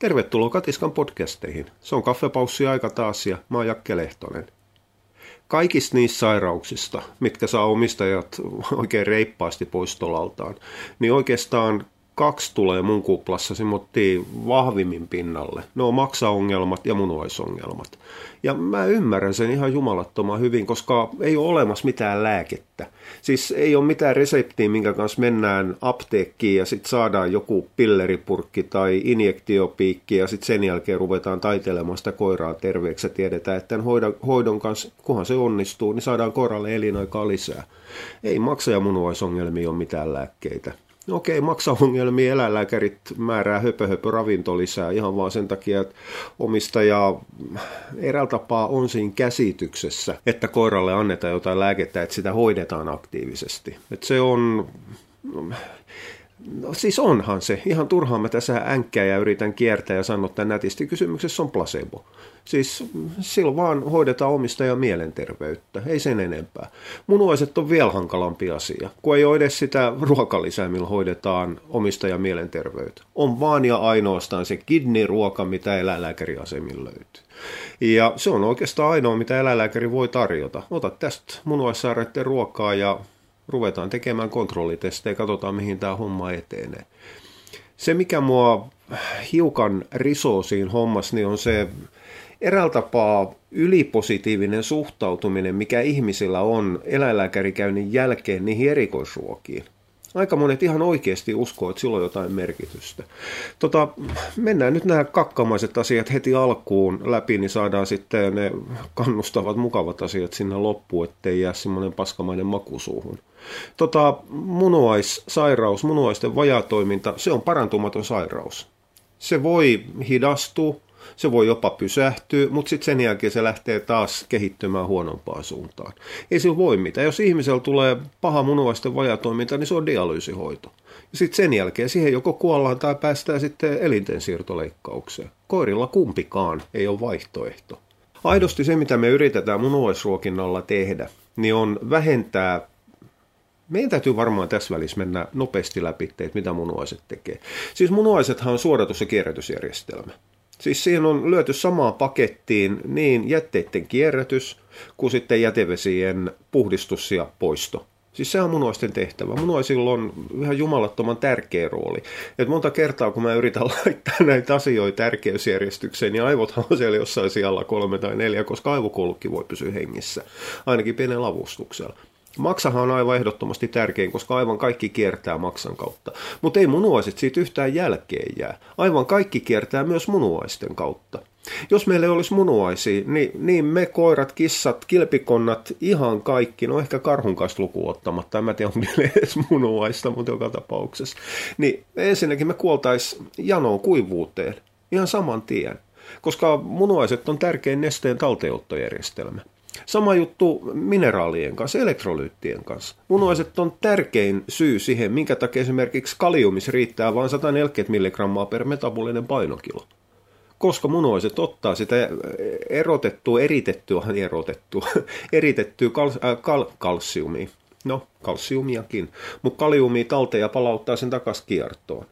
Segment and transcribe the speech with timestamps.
[0.00, 1.66] Tervetuloa Katiskan podcasteihin.
[1.80, 4.46] Se on kaffepaussi aika taas ja mä oon Jakke Lehtonen.
[5.48, 8.40] Kaikista niistä sairauksista, mitkä saa omistajat
[8.76, 10.54] oikein reippaasti pois tolaltaan,
[10.98, 15.62] niin oikeastaan kaksi tulee mun kuplassa semmoittiin vahvimmin pinnalle.
[15.74, 17.98] Ne on maksaongelmat ja munuaisongelmat.
[18.42, 22.86] Ja mä ymmärrän sen ihan jumalattoman hyvin, koska ei ole olemassa mitään lääkettä.
[23.22, 29.00] Siis ei ole mitään reseptiä, minkä kanssa mennään apteekkiin ja sitten saadaan joku pilleripurkki tai
[29.04, 34.16] injektiopiikki ja sitten sen jälkeen ruvetaan taitelemaan sitä koiraa terveeksi ja tiedetään, että tämän hoidon,
[34.26, 37.64] hoidon kanssa, kunhan se onnistuu, niin saadaan koiralle elinaikaa lisää.
[38.24, 40.72] Ei maksa ja munuaisongelmia ole mitään lääkkeitä.
[41.10, 45.94] Okei, maksaongelmia eläinlääkärit määrää höpö ravintolisää ihan vaan sen takia, että
[46.38, 47.14] omistaja
[47.98, 53.76] eräällä tapaa on siinä käsityksessä, että koiralle annetaan jotain lääkettä, että sitä hoidetaan aktiivisesti.
[53.90, 54.68] Että se on
[56.60, 57.62] No siis onhan se.
[57.66, 60.86] Ihan turhaan mä tässä änkkää ja yritän kiertää ja sanoa että nätisti.
[60.86, 62.04] Kysymyksessä on placebo.
[62.44, 62.84] Siis
[63.20, 66.70] silloin vaan hoidetaan omistajan mielenterveyttä, ei sen enempää.
[67.06, 73.02] Munuaiset on vielä hankalampi asia, kun ei ole edes sitä ruokalisää, millä hoidetaan omistajan mielenterveyttä.
[73.14, 77.22] On vaan ja ainoastaan se kidney-ruoka, mitä eläinlääkäriasemilla löytyy.
[77.80, 80.62] Ja se on oikeastaan ainoa, mitä eläinlääkäri voi tarjota.
[80.70, 83.00] Ota tästä munuaissairaiden ruokaa ja
[83.50, 86.82] ruvetaan tekemään kontrollitestejä, katsotaan mihin tämä homma etenee.
[87.76, 88.68] Se, mikä mua
[89.32, 91.68] hiukan risoo siinä hommassa, niin on se
[92.40, 99.64] eräällä tapaa ylipositiivinen suhtautuminen, mikä ihmisillä on eläinlääkärikäynnin jälkeen niihin erikoisruokiin.
[100.14, 103.02] Aika monet ihan oikeasti uskoo, että sillä on jotain merkitystä.
[103.58, 103.88] Tota,
[104.36, 108.52] mennään nyt nämä kakkamaiset asiat heti alkuun läpi, niin saadaan sitten ne
[108.94, 113.18] kannustavat, mukavat asiat sinne loppuun, ettei jää semmoinen paskamainen makusuuhun.
[113.76, 118.68] Tota, munuaissairaus, munuaisten vajatoiminta, se on parantumaton sairaus.
[119.18, 120.76] Se voi hidastua,
[121.16, 125.92] se voi jopa pysähtyä, mutta sitten sen jälkeen se lähtee taas kehittymään huonompaan suuntaan.
[126.30, 127.04] Ei sillä voi mitään.
[127.04, 130.72] Jos ihmisellä tulee paha munuaisten vajatoiminta, niin se on dialyysihoito.
[131.12, 135.30] Ja sitten sen jälkeen siihen joko kuollaan tai päästään sitten elintensiirtoleikkaukseen.
[135.48, 137.78] Koirilla kumpikaan ei ole vaihtoehto.
[138.24, 142.68] Aidosti se, mitä me yritetään munuaisruokinnalla tehdä, niin on vähentää
[143.70, 147.40] meidän täytyy varmaan tässä välissä mennä nopeasti läpi, että mitä munuaiset tekee.
[147.74, 150.12] Siis munuaisethan on suodatus- ja kierrätysjärjestelmä.
[150.60, 154.56] Siis siihen on lyöty samaan pakettiin niin jätteiden kierrätys
[154.96, 157.86] kuin sitten jätevesien puhdistus ja poisto.
[158.12, 159.34] Siis se on munuaisten tehtävä.
[159.34, 162.02] Munuaisilla on ihan jumalattoman tärkeä rooli.
[162.38, 167.30] Et monta kertaa, kun mä yritän laittaa näitä asioita tärkeysjärjestykseen, niin aivothan on siellä jossain
[167.30, 170.24] siellä kolme tai neljä, koska aivokoulukki voi pysyä hengissä,
[170.66, 171.96] ainakin pienen avustuksella.
[172.38, 176.12] Maksahan on aivan ehdottomasti tärkein, koska aivan kaikki kiertää maksan kautta.
[176.40, 178.58] Mutta ei munuaiset siitä yhtään jälkeen jää.
[178.78, 181.18] Aivan kaikki kiertää myös munuaisten kautta.
[181.70, 186.98] Jos meillä ei olisi munuaisia, niin, niin me koirat, kissat, kilpikonnat, ihan kaikki, no ehkä
[186.98, 191.16] karhun kanssa lukuun ottamatta, en mä tiedä onko edes munuaista, mutta joka tapauksessa,
[191.58, 194.54] niin ensinnäkin me kuoltaisiin janoon kuivuuteen
[194.92, 195.78] ihan saman tien,
[196.20, 199.40] koska munuaiset on tärkein nesteen talteenottojärjestelmä.
[199.86, 202.96] Sama juttu mineraalien kanssa, elektrolyyttien kanssa.
[203.08, 209.26] Munuaiset on tärkein syy siihen, minkä takia esimerkiksi kaliumis riittää vain 140 milligrammaa per metabolinen
[209.26, 209.86] painokilo.
[210.58, 211.94] Koska munuaiset ottaa sitä
[212.70, 214.86] erotettua, eritettyä, erotettua,
[215.32, 217.48] eritettyä kal, äh, kal, kalsiumia,
[217.84, 219.08] no kalsiumiakin,
[219.42, 222.06] mutta kaliumia talteen ja palauttaa sen takaisin kiertoon.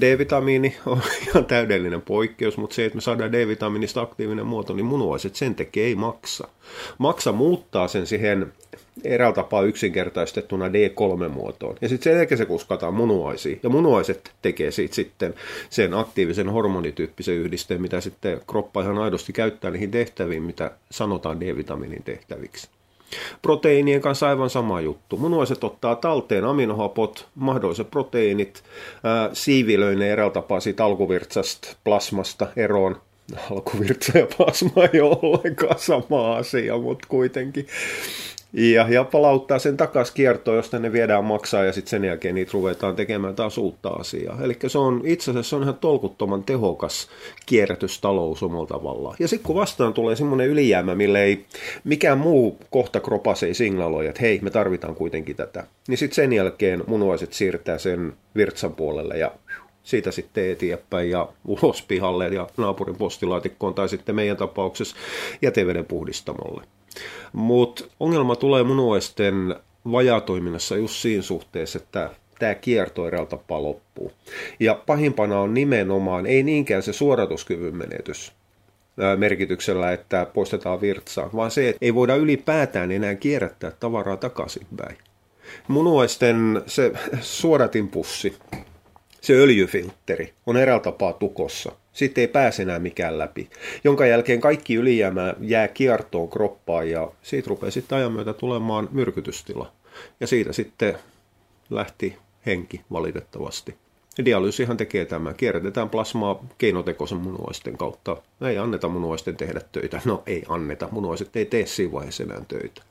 [0.00, 5.36] D-vitamiini on ihan täydellinen poikkeus, mutta se, että me saadaan D-vitamiinista aktiivinen muoto, niin munuaiset
[5.36, 6.48] sen tekee ei maksa.
[6.98, 8.52] Maksa muuttaa sen siihen
[9.04, 11.76] eräällä tapaa yksinkertaistettuna D3-muotoon.
[11.80, 13.60] Ja sitten sen jälkeen se kuskataan munuaisiin.
[13.62, 15.34] Ja munuaiset tekee siitä sitten
[15.70, 22.02] sen aktiivisen hormonityyppisen yhdisteen, mitä sitten kroppa ihan aidosti käyttää niihin tehtäviin, mitä sanotaan D-vitamiinin
[22.02, 22.68] tehtäviksi.
[23.42, 25.16] Proteiinien kanssa aivan sama juttu.
[25.16, 28.62] Munuaiset ottaa talteen aminohapot, mahdolliset proteiinit,
[29.04, 33.00] ää, siivilöi ne eräällä tapaa siitä alkuvirtsasta, plasmasta eroon.
[33.50, 37.66] Alkuvirtsa ja plasma ei ole ollenkaan sama asia, mutta kuitenkin.
[38.52, 42.50] Ja, ja palauttaa sen takaisin kiertoon, josta ne viedään maksaa ja sitten sen jälkeen niitä
[42.54, 44.38] ruvetaan tekemään taas uutta asiaa.
[44.42, 47.08] Eli se on itse asiassa on ihan tolkuttoman tehokas
[47.46, 49.16] kierrätystalous omalla tavallaan.
[49.18, 51.44] Ja sitten kun vastaan tulee semmoinen ylijäämä, mille ei
[51.84, 55.66] mikään muu kohta kropas ei signaloi, että hei, me tarvitaan kuitenkin tätä.
[55.88, 59.30] Niin sitten sen jälkeen munuaiset siirtää sen virtsan puolelle ja
[59.82, 64.96] siitä sitten eteenpäin ja ulos pihalle ja naapurin postilaatikkoon tai sitten meidän tapauksessa
[65.42, 66.62] jäteveden puhdistamolle.
[67.32, 69.56] Mutta ongelma tulee munuaisten
[69.92, 74.12] vajatoiminnassa just siinä suhteessa, että tämä kierto eräältä tapaa loppuu.
[74.60, 78.32] Ja pahimpana on nimenomaan, ei niinkään se suoratuskyvyn menetys,
[79.16, 84.96] merkityksellä, että poistetaan virtsaa, vaan se, että ei voida ylipäätään enää kierrättää tavaraa takaisinpäin.
[85.68, 88.36] Munuaisten se suodatinpussi,
[89.20, 91.72] se öljyfiltteri on eräällä tapaa tukossa.
[91.96, 93.50] Sitten ei pääse enää mikään läpi,
[93.84, 99.72] jonka jälkeen kaikki ylijäämä jää kiertoon kroppaan ja siitä rupeaa sitten ajan myötä tulemaan myrkytystila.
[100.20, 100.98] Ja siitä sitten
[101.70, 102.16] lähti
[102.46, 103.74] henki valitettavasti.
[104.24, 105.34] Dialyysihan tekee tämä.
[105.34, 108.16] Kierrätetään plasmaa keinotekoisen munuaisten kautta.
[108.40, 110.00] Ei anneta munuaisten tehdä töitä.
[110.04, 110.88] No ei anneta.
[110.90, 112.82] Munuaiset ei tee siinä vaiheessa enää töitä.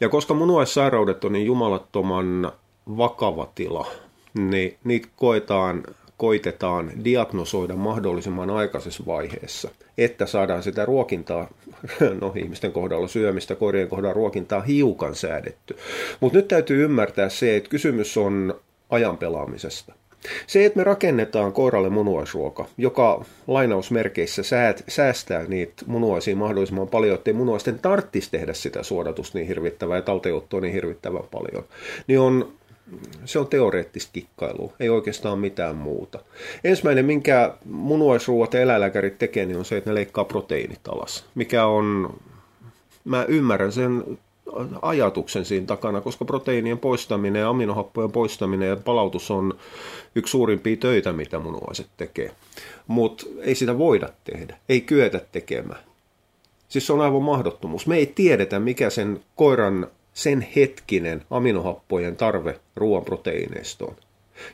[0.00, 2.52] Ja koska munuaissairaudet on niin jumalattoman
[2.96, 3.86] vakava tila,
[4.34, 5.82] niin niitä koetaan,
[6.20, 11.48] koitetaan diagnosoida mahdollisimman aikaisessa vaiheessa, että saadaan sitä ruokintaa,
[12.20, 15.76] no ihmisten kohdalla syömistä, korjien kohdalla ruokintaa hiukan säädetty.
[16.20, 19.92] Mutta nyt täytyy ymmärtää se, että kysymys on ajan pelaamisesta.
[20.46, 27.34] Se, että me rakennetaan koiralle munuaisruoka, joka lainausmerkeissä säät, säästää niitä munuaisia mahdollisimman paljon, ettei
[27.34, 31.64] munuaisten tarttisi tehdä sitä suodatusta niin hirvittävää ja talteenottoa niin hirvittävän paljon,
[32.06, 32.52] niin on
[33.24, 36.18] se on teoreettista kikkailua, ei oikeastaan mitään muuta.
[36.64, 41.66] Ensimmäinen, minkä munuaisruuat ja eläinlääkärit tekee, niin on se, että ne leikkaa proteiinit alas, mikä
[41.66, 42.14] on,
[43.04, 44.04] mä ymmärrän sen
[44.82, 49.54] ajatuksen siinä takana, koska proteiinien poistaminen ja aminohappojen poistaminen ja palautus on
[50.14, 52.30] yksi suurimpia töitä, mitä munuaiset tekee.
[52.86, 55.80] Mutta ei sitä voida tehdä, ei kyetä tekemään.
[56.68, 57.86] Siis se on aivan mahdottomuus.
[57.86, 59.86] Me ei tiedetä, mikä sen koiran
[60.20, 63.96] sen hetkinen aminohappojen tarve ruoan proteiineistoon.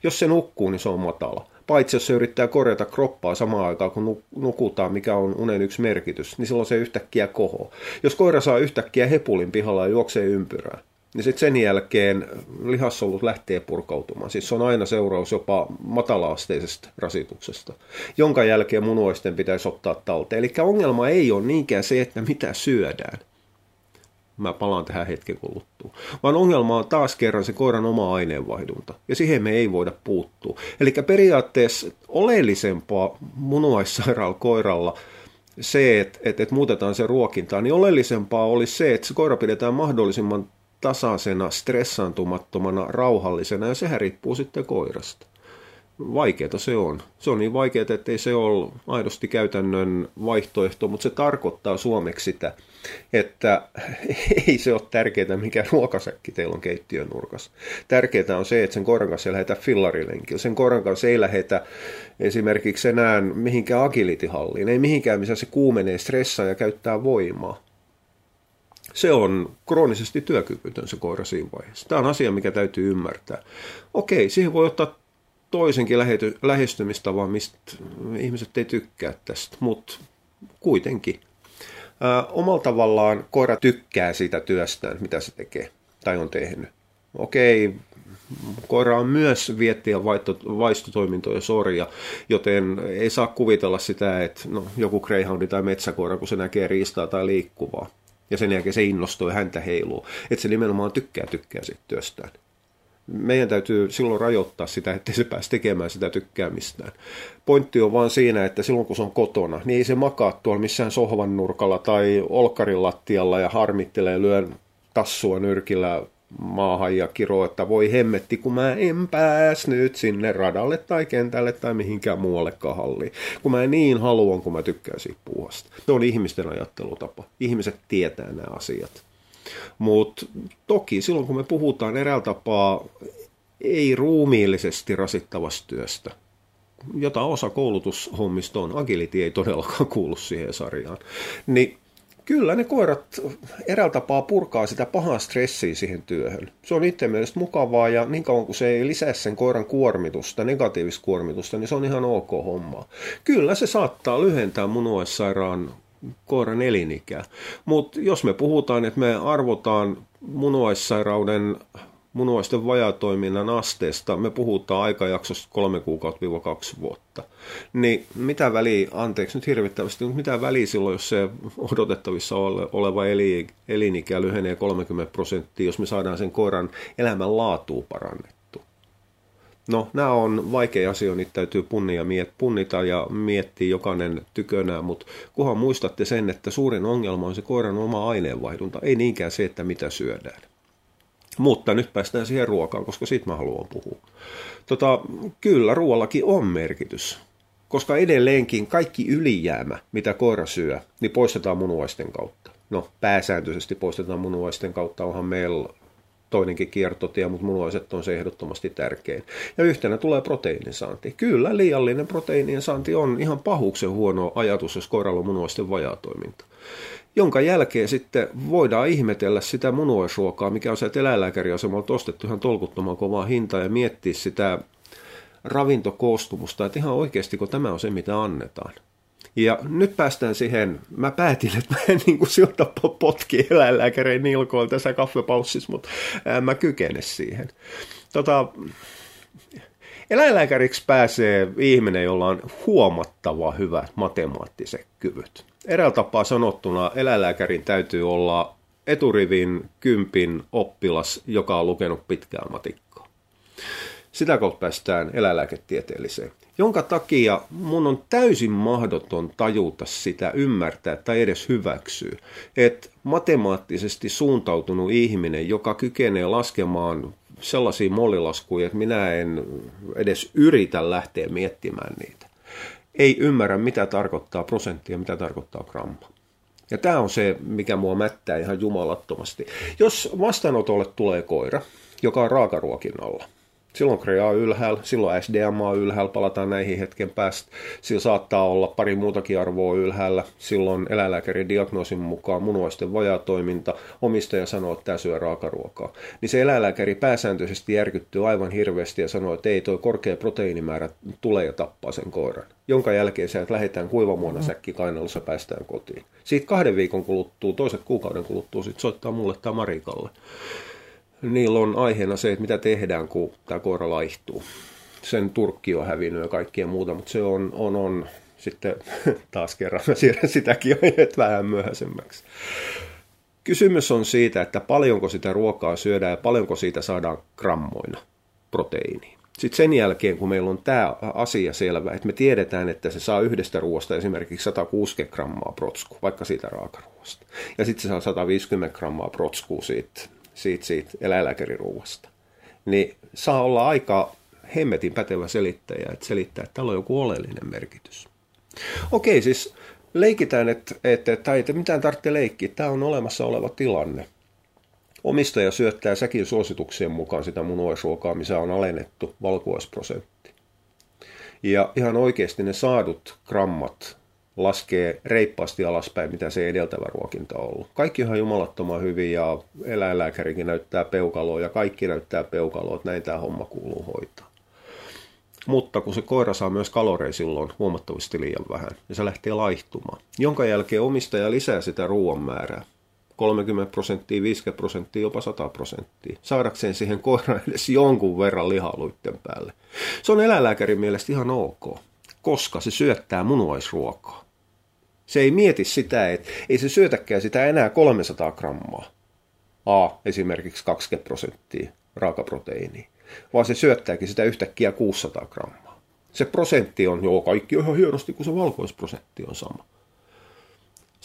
[0.02, 1.46] Jos se nukkuu, niin se on matala.
[1.66, 6.38] Paitsi jos se yrittää korjata kroppaa samaan aikaan, kun nukutaan, mikä on unen yksi merkitys,
[6.38, 7.70] niin silloin se yhtäkkiä koho.
[8.02, 10.78] Jos koira saa yhtäkkiä hepulin pihalla ja juoksee ympyrää,
[11.14, 12.26] niin sitten sen jälkeen
[12.64, 14.30] lihassolut lähtee purkautumaan.
[14.30, 17.72] Siis se on aina seuraus jopa matalaasteisesta rasituksesta,
[18.16, 20.38] jonka jälkeen munuaisten pitäisi ottaa talteen.
[20.38, 23.18] Eli ongelma ei ole niinkään se, että mitä syödään,
[24.36, 25.92] Mä palaan tähän hetken kuluttua.
[26.22, 28.94] Vaan ongelma on taas kerran se koiran oma aineenvaihdunta.
[29.08, 30.58] Ja siihen me ei voida puuttua.
[30.80, 34.98] Eli periaatteessa oleellisempaa munuaissairaalla koiralla
[35.60, 39.74] se, että, että, että muutetaan se ruokintaa, niin oleellisempaa olisi se, että se koira pidetään
[39.74, 40.48] mahdollisimman
[40.80, 45.26] tasaisena, stressaantumattomana, rauhallisena, ja sehän riippuu sitten koirasta.
[46.00, 47.02] Vaikeeta se on.
[47.18, 52.24] Se on niin vaikeaa, että ei se ole aidosti käytännön vaihtoehto, mutta se tarkoittaa suomeksi
[52.24, 52.54] sitä,
[53.12, 53.68] että
[54.46, 57.50] ei se ole tärkeää, mikä ruokasäkki teillä on keittiön nurkassa.
[57.88, 60.38] Tärkeää on se, että sen koiran kanssa ei lähetä fillarilenkillä.
[60.38, 61.66] Sen koiran kanssa ei lähetä
[62.20, 67.62] esimerkiksi enää mihinkään agilitihalliin, ei mihinkään, missä se kuumenee, stressaa ja käyttää voimaa.
[68.94, 71.88] Se on kroonisesti työkyvytön se koira siinä vaiheessa.
[71.88, 73.42] Tämä on asia, mikä täytyy ymmärtää.
[73.94, 75.05] Okei, siihen voi ottaa
[75.50, 75.98] toisenkin
[76.42, 77.58] lähestymistavan, mistä
[78.18, 79.98] ihmiset ei tykkää tästä, mutta
[80.60, 81.20] kuitenkin.
[82.32, 85.70] Omalla tavallaan koira tykkää siitä työstään, mitä se tekee
[86.04, 86.68] tai on tehnyt.
[87.18, 87.74] Okei,
[88.68, 90.04] koira on myös viettiä
[90.58, 91.88] vaistotoimintoja sorja,
[92.28, 97.06] joten ei saa kuvitella sitä, että no, joku greyhoundi tai metsäkoira, kun se näkee riistaa
[97.06, 97.90] tai liikkuvaa,
[98.30, 102.30] ja sen jälkeen se innostuu ja häntä heiluu, että se nimenomaan tykkää tykkää siitä työstään
[103.06, 106.92] meidän täytyy silloin rajoittaa sitä, ettei se pääse tekemään sitä tykkäämistään.
[107.46, 110.60] Pointti on vaan siinä, että silloin kun se on kotona, niin ei se makaa tuolla
[110.60, 114.56] missään sohvan nurkalla tai olkarin lattialla ja harmittelee lyön
[114.94, 116.02] tassua nyrkillä
[116.38, 121.52] maahan ja kiro, että voi hemmetti, kun mä en pääs nyt sinne radalle tai kentälle
[121.52, 123.12] tai mihinkään muuallekaan halliin.
[123.42, 125.70] Kun mä niin haluan, kun mä tykkään siitä puuhasta.
[125.86, 127.24] Se on ihmisten ajattelutapa.
[127.40, 128.90] Ihmiset tietää nämä asiat.
[129.78, 130.26] Mutta
[130.66, 132.84] toki silloin, kun me puhutaan eräällä tapaa
[133.60, 136.10] ei ruumiillisesti rasittavasta työstä,
[136.94, 140.98] jota osa koulutushommista on, agility ei todellakaan kuulu siihen sarjaan,
[141.46, 141.78] niin
[142.24, 143.20] kyllä ne koirat
[143.66, 146.52] eräällä tapaa purkaa sitä pahaa stressiä siihen työhön.
[146.64, 150.44] Se on itse mielestä mukavaa ja niin kauan kuin se ei lisää sen koiran kuormitusta,
[150.44, 152.88] negatiivista kuormitusta, niin se on ihan ok homma.
[153.24, 155.74] Kyllä se saattaa lyhentää munuaissairaan
[156.26, 157.24] koiran elinikää.
[157.64, 161.56] Mutta jos me puhutaan, että me arvotaan munuaissairauden
[162.16, 167.22] munuaisten vajatoiminnan asteesta, me puhutaan aikajaksosta kolme kuukautta viiva kaksi vuotta.
[167.72, 172.36] Niin mitä väliä, anteeksi nyt hirvittävästi, mutta mitä väliä silloin, jos se odotettavissa
[172.72, 173.02] oleva
[173.68, 178.35] elinikä lyhenee 30 prosenttia, jos me saadaan sen koiran elämän laatua parannettua?
[179.68, 185.06] No, nämä on vaikea asia, niitä täytyy punnia, miet, punnita ja miettiä jokainen tykönään, mutta
[185.32, 189.64] kunhan muistatte sen, että suurin ongelma on se koiran oma aineenvaihdunta, ei niinkään se, että
[189.64, 190.40] mitä syödään.
[191.38, 193.98] Mutta nyt päästään siihen ruokaan, koska siitä mä haluan puhua.
[194.66, 195.00] Tota,
[195.40, 197.18] kyllä, ruoallakin on merkitys.
[197.68, 202.50] Koska edelleenkin kaikki ylijäämä, mitä koira syö, niin poistetaan munuaisten kautta.
[202.70, 205.04] No, pääsääntöisesti poistetaan munuaisten kautta.
[205.04, 205.68] Onhan meillä
[206.36, 209.24] toinenkin kiertotie, mutta munuaiset on se ehdottomasti tärkein.
[209.58, 211.14] Ja yhtenä tulee proteiinin saanti.
[211.16, 216.44] Kyllä, liiallinen proteiinien saanti on ihan pahuksen huono ajatus, jos koiralla on munuaisten vajaatoiminta
[217.18, 223.24] jonka jälkeen sitten voidaan ihmetellä sitä munuaisruokaa, mikä on sieltä eläinlääkäriasemalta ostettu ihan tolkuttoman kovaa
[223.24, 224.58] hintaa ja miettiä sitä
[225.44, 228.72] ravintokoostumusta, että ihan oikeasti, kun tämä on se, mitä annetaan.
[229.36, 232.66] Ja nyt päästään siihen, mä päätin, että mä en niin kuin siltä
[232.98, 235.88] potki eläinlääkärein nilkoon tässä kaffepaussissa, mutta
[236.40, 237.48] mä kykene siihen.
[238.12, 238.48] Tota,
[240.10, 245.44] eläinlääkäriksi pääsee ihminen, jolla on huomattava hyvät matemaattiset kyvyt.
[245.66, 248.54] Eräällä tapaa sanottuna eläinlääkärin täytyy olla
[248.86, 253.08] eturivin kympin oppilas, joka on lukenut pitkään matikkaa.
[254.16, 261.48] Sitä kautta päästään eläinlääketieteelliseen, jonka takia mun on täysin mahdoton tajuta sitä, ymmärtää tai edes
[261.48, 262.18] hyväksyä,
[262.56, 269.44] että matemaattisesti suuntautunut ihminen, joka kykenee laskemaan sellaisia mollilaskuja, että minä en
[269.96, 272.26] edes yritä lähteä miettimään niitä,
[272.94, 276.08] ei ymmärrä, mitä tarkoittaa prosentti ja mitä tarkoittaa gramma.
[276.70, 279.46] Ja tämä on se, mikä mua mättää ihan jumalattomasti.
[279.78, 281.60] Jos vastaanotolle tulee koira,
[282.02, 283.24] joka on raakaruokinnalla,
[283.76, 287.50] Silloin Krea ylhäällä, silloin SDMA ylhäällä, palataan näihin hetken päästä.
[287.80, 290.24] Sillä saattaa olla pari muutakin arvoa ylhäällä.
[290.38, 295.92] Silloin eläinlääkärin diagnoosin mukaan munuaisten vajaatoiminta, omistaja sanoo, että tämä syö raakaruokaa.
[296.20, 300.88] Niin se eläinlääkäri pääsääntöisesti järkyttyy aivan hirveästi ja sanoo, että ei tuo korkea proteiinimäärä
[301.20, 302.46] tulee ja tappaa sen koiran.
[302.68, 306.04] Jonka jälkeen sieltä lähdetään kuivamuonasäkki kainalossa päästään kotiin.
[306.24, 310.10] Siitä kahden viikon kuluttuu, toiset kuukauden kuluttuu, sitten soittaa mulle tai Marikalle
[311.22, 314.42] niillä on aiheena se, että mitä tehdään, kun tämä koira laihtuu.
[315.02, 318.06] Sen turkki on hävinnyt ja kaikkea muuta, mutta se on, on, on
[318.38, 318.74] sitten
[319.30, 322.24] taas kerran mä siirrän sitäkin aiheet vähän myöhäisemmäksi.
[323.44, 327.98] Kysymys on siitä, että paljonko sitä ruokaa syödään ja paljonko siitä saadaan grammoina
[328.50, 329.16] proteiiniä.
[329.38, 333.20] Sitten sen jälkeen, kun meillä on tämä asia selvä, että me tiedetään, että se saa
[333.20, 337.26] yhdestä ruoasta esimerkiksi 160 grammaa protsku, vaikka siitä raakaruoasta.
[337.58, 340.00] Ja sitten se saa 150 grammaa protskua siitä
[340.36, 342.08] siitä, siitä eläinlääkäriruuasta,
[342.64, 344.16] niin saa olla aika
[344.56, 348.08] hemmetin pätevä selittäjä, että selittää, että tällä on joku oleellinen merkitys.
[348.92, 349.54] Okei, siis
[349.94, 352.48] leikitään, että, että, että mitään tarvitse leikkiä.
[352.56, 354.06] Tämä on olemassa oleva tilanne.
[355.04, 360.30] Omistaja syöttää säkin suosituksien mukaan sitä munuaisruokaa, missä on alennettu valkuaisprosentti.
[361.42, 363.96] Ja ihan oikeasti ne saadut grammat
[364.36, 367.68] laskee reippaasti alaspäin, mitä se edeltävä ruokinta on ollut.
[367.74, 373.18] Kaikki on jumalattoman hyvin ja eläinlääkärikin näyttää peukaloa ja kaikki näyttää peukaloa, että näin tämä
[373.18, 374.30] homma kuuluu hoitaa.
[375.46, 380.02] Mutta kun se koira saa myös kaloreja silloin huomattavasti liian vähän ja se lähtee laihtumaan,
[380.18, 382.64] jonka jälkeen omistaja lisää sitä ruoan määrää.
[383.16, 389.52] 30 prosenttia, 50 prosenttia, jopa 100 prosenttia, saadakseen siihen koiraan edes jonkun verran lihaluitten päälle.
[390.02, 391.78] Se on eläinlääkärin mielestä ihan ok,
[392.22, 394.25] koska se syöttää munuaisruokaa.
[395.06, 398.90] Se ei mieti sitä, että ei se syötäkään sitä enää 300 grammaa.
[399.66, 402.88] A, esimerkiksi 20 prosenttia raakaproteiiniä,
[403.32, 405.80] vaan se syöttääkin sitä yhtäkkiä 600 grammaa.
[406.12, 409.64] Se prosentti on, joo, kaikki on ihan hienosti, kun se valkoisprosentti on sama.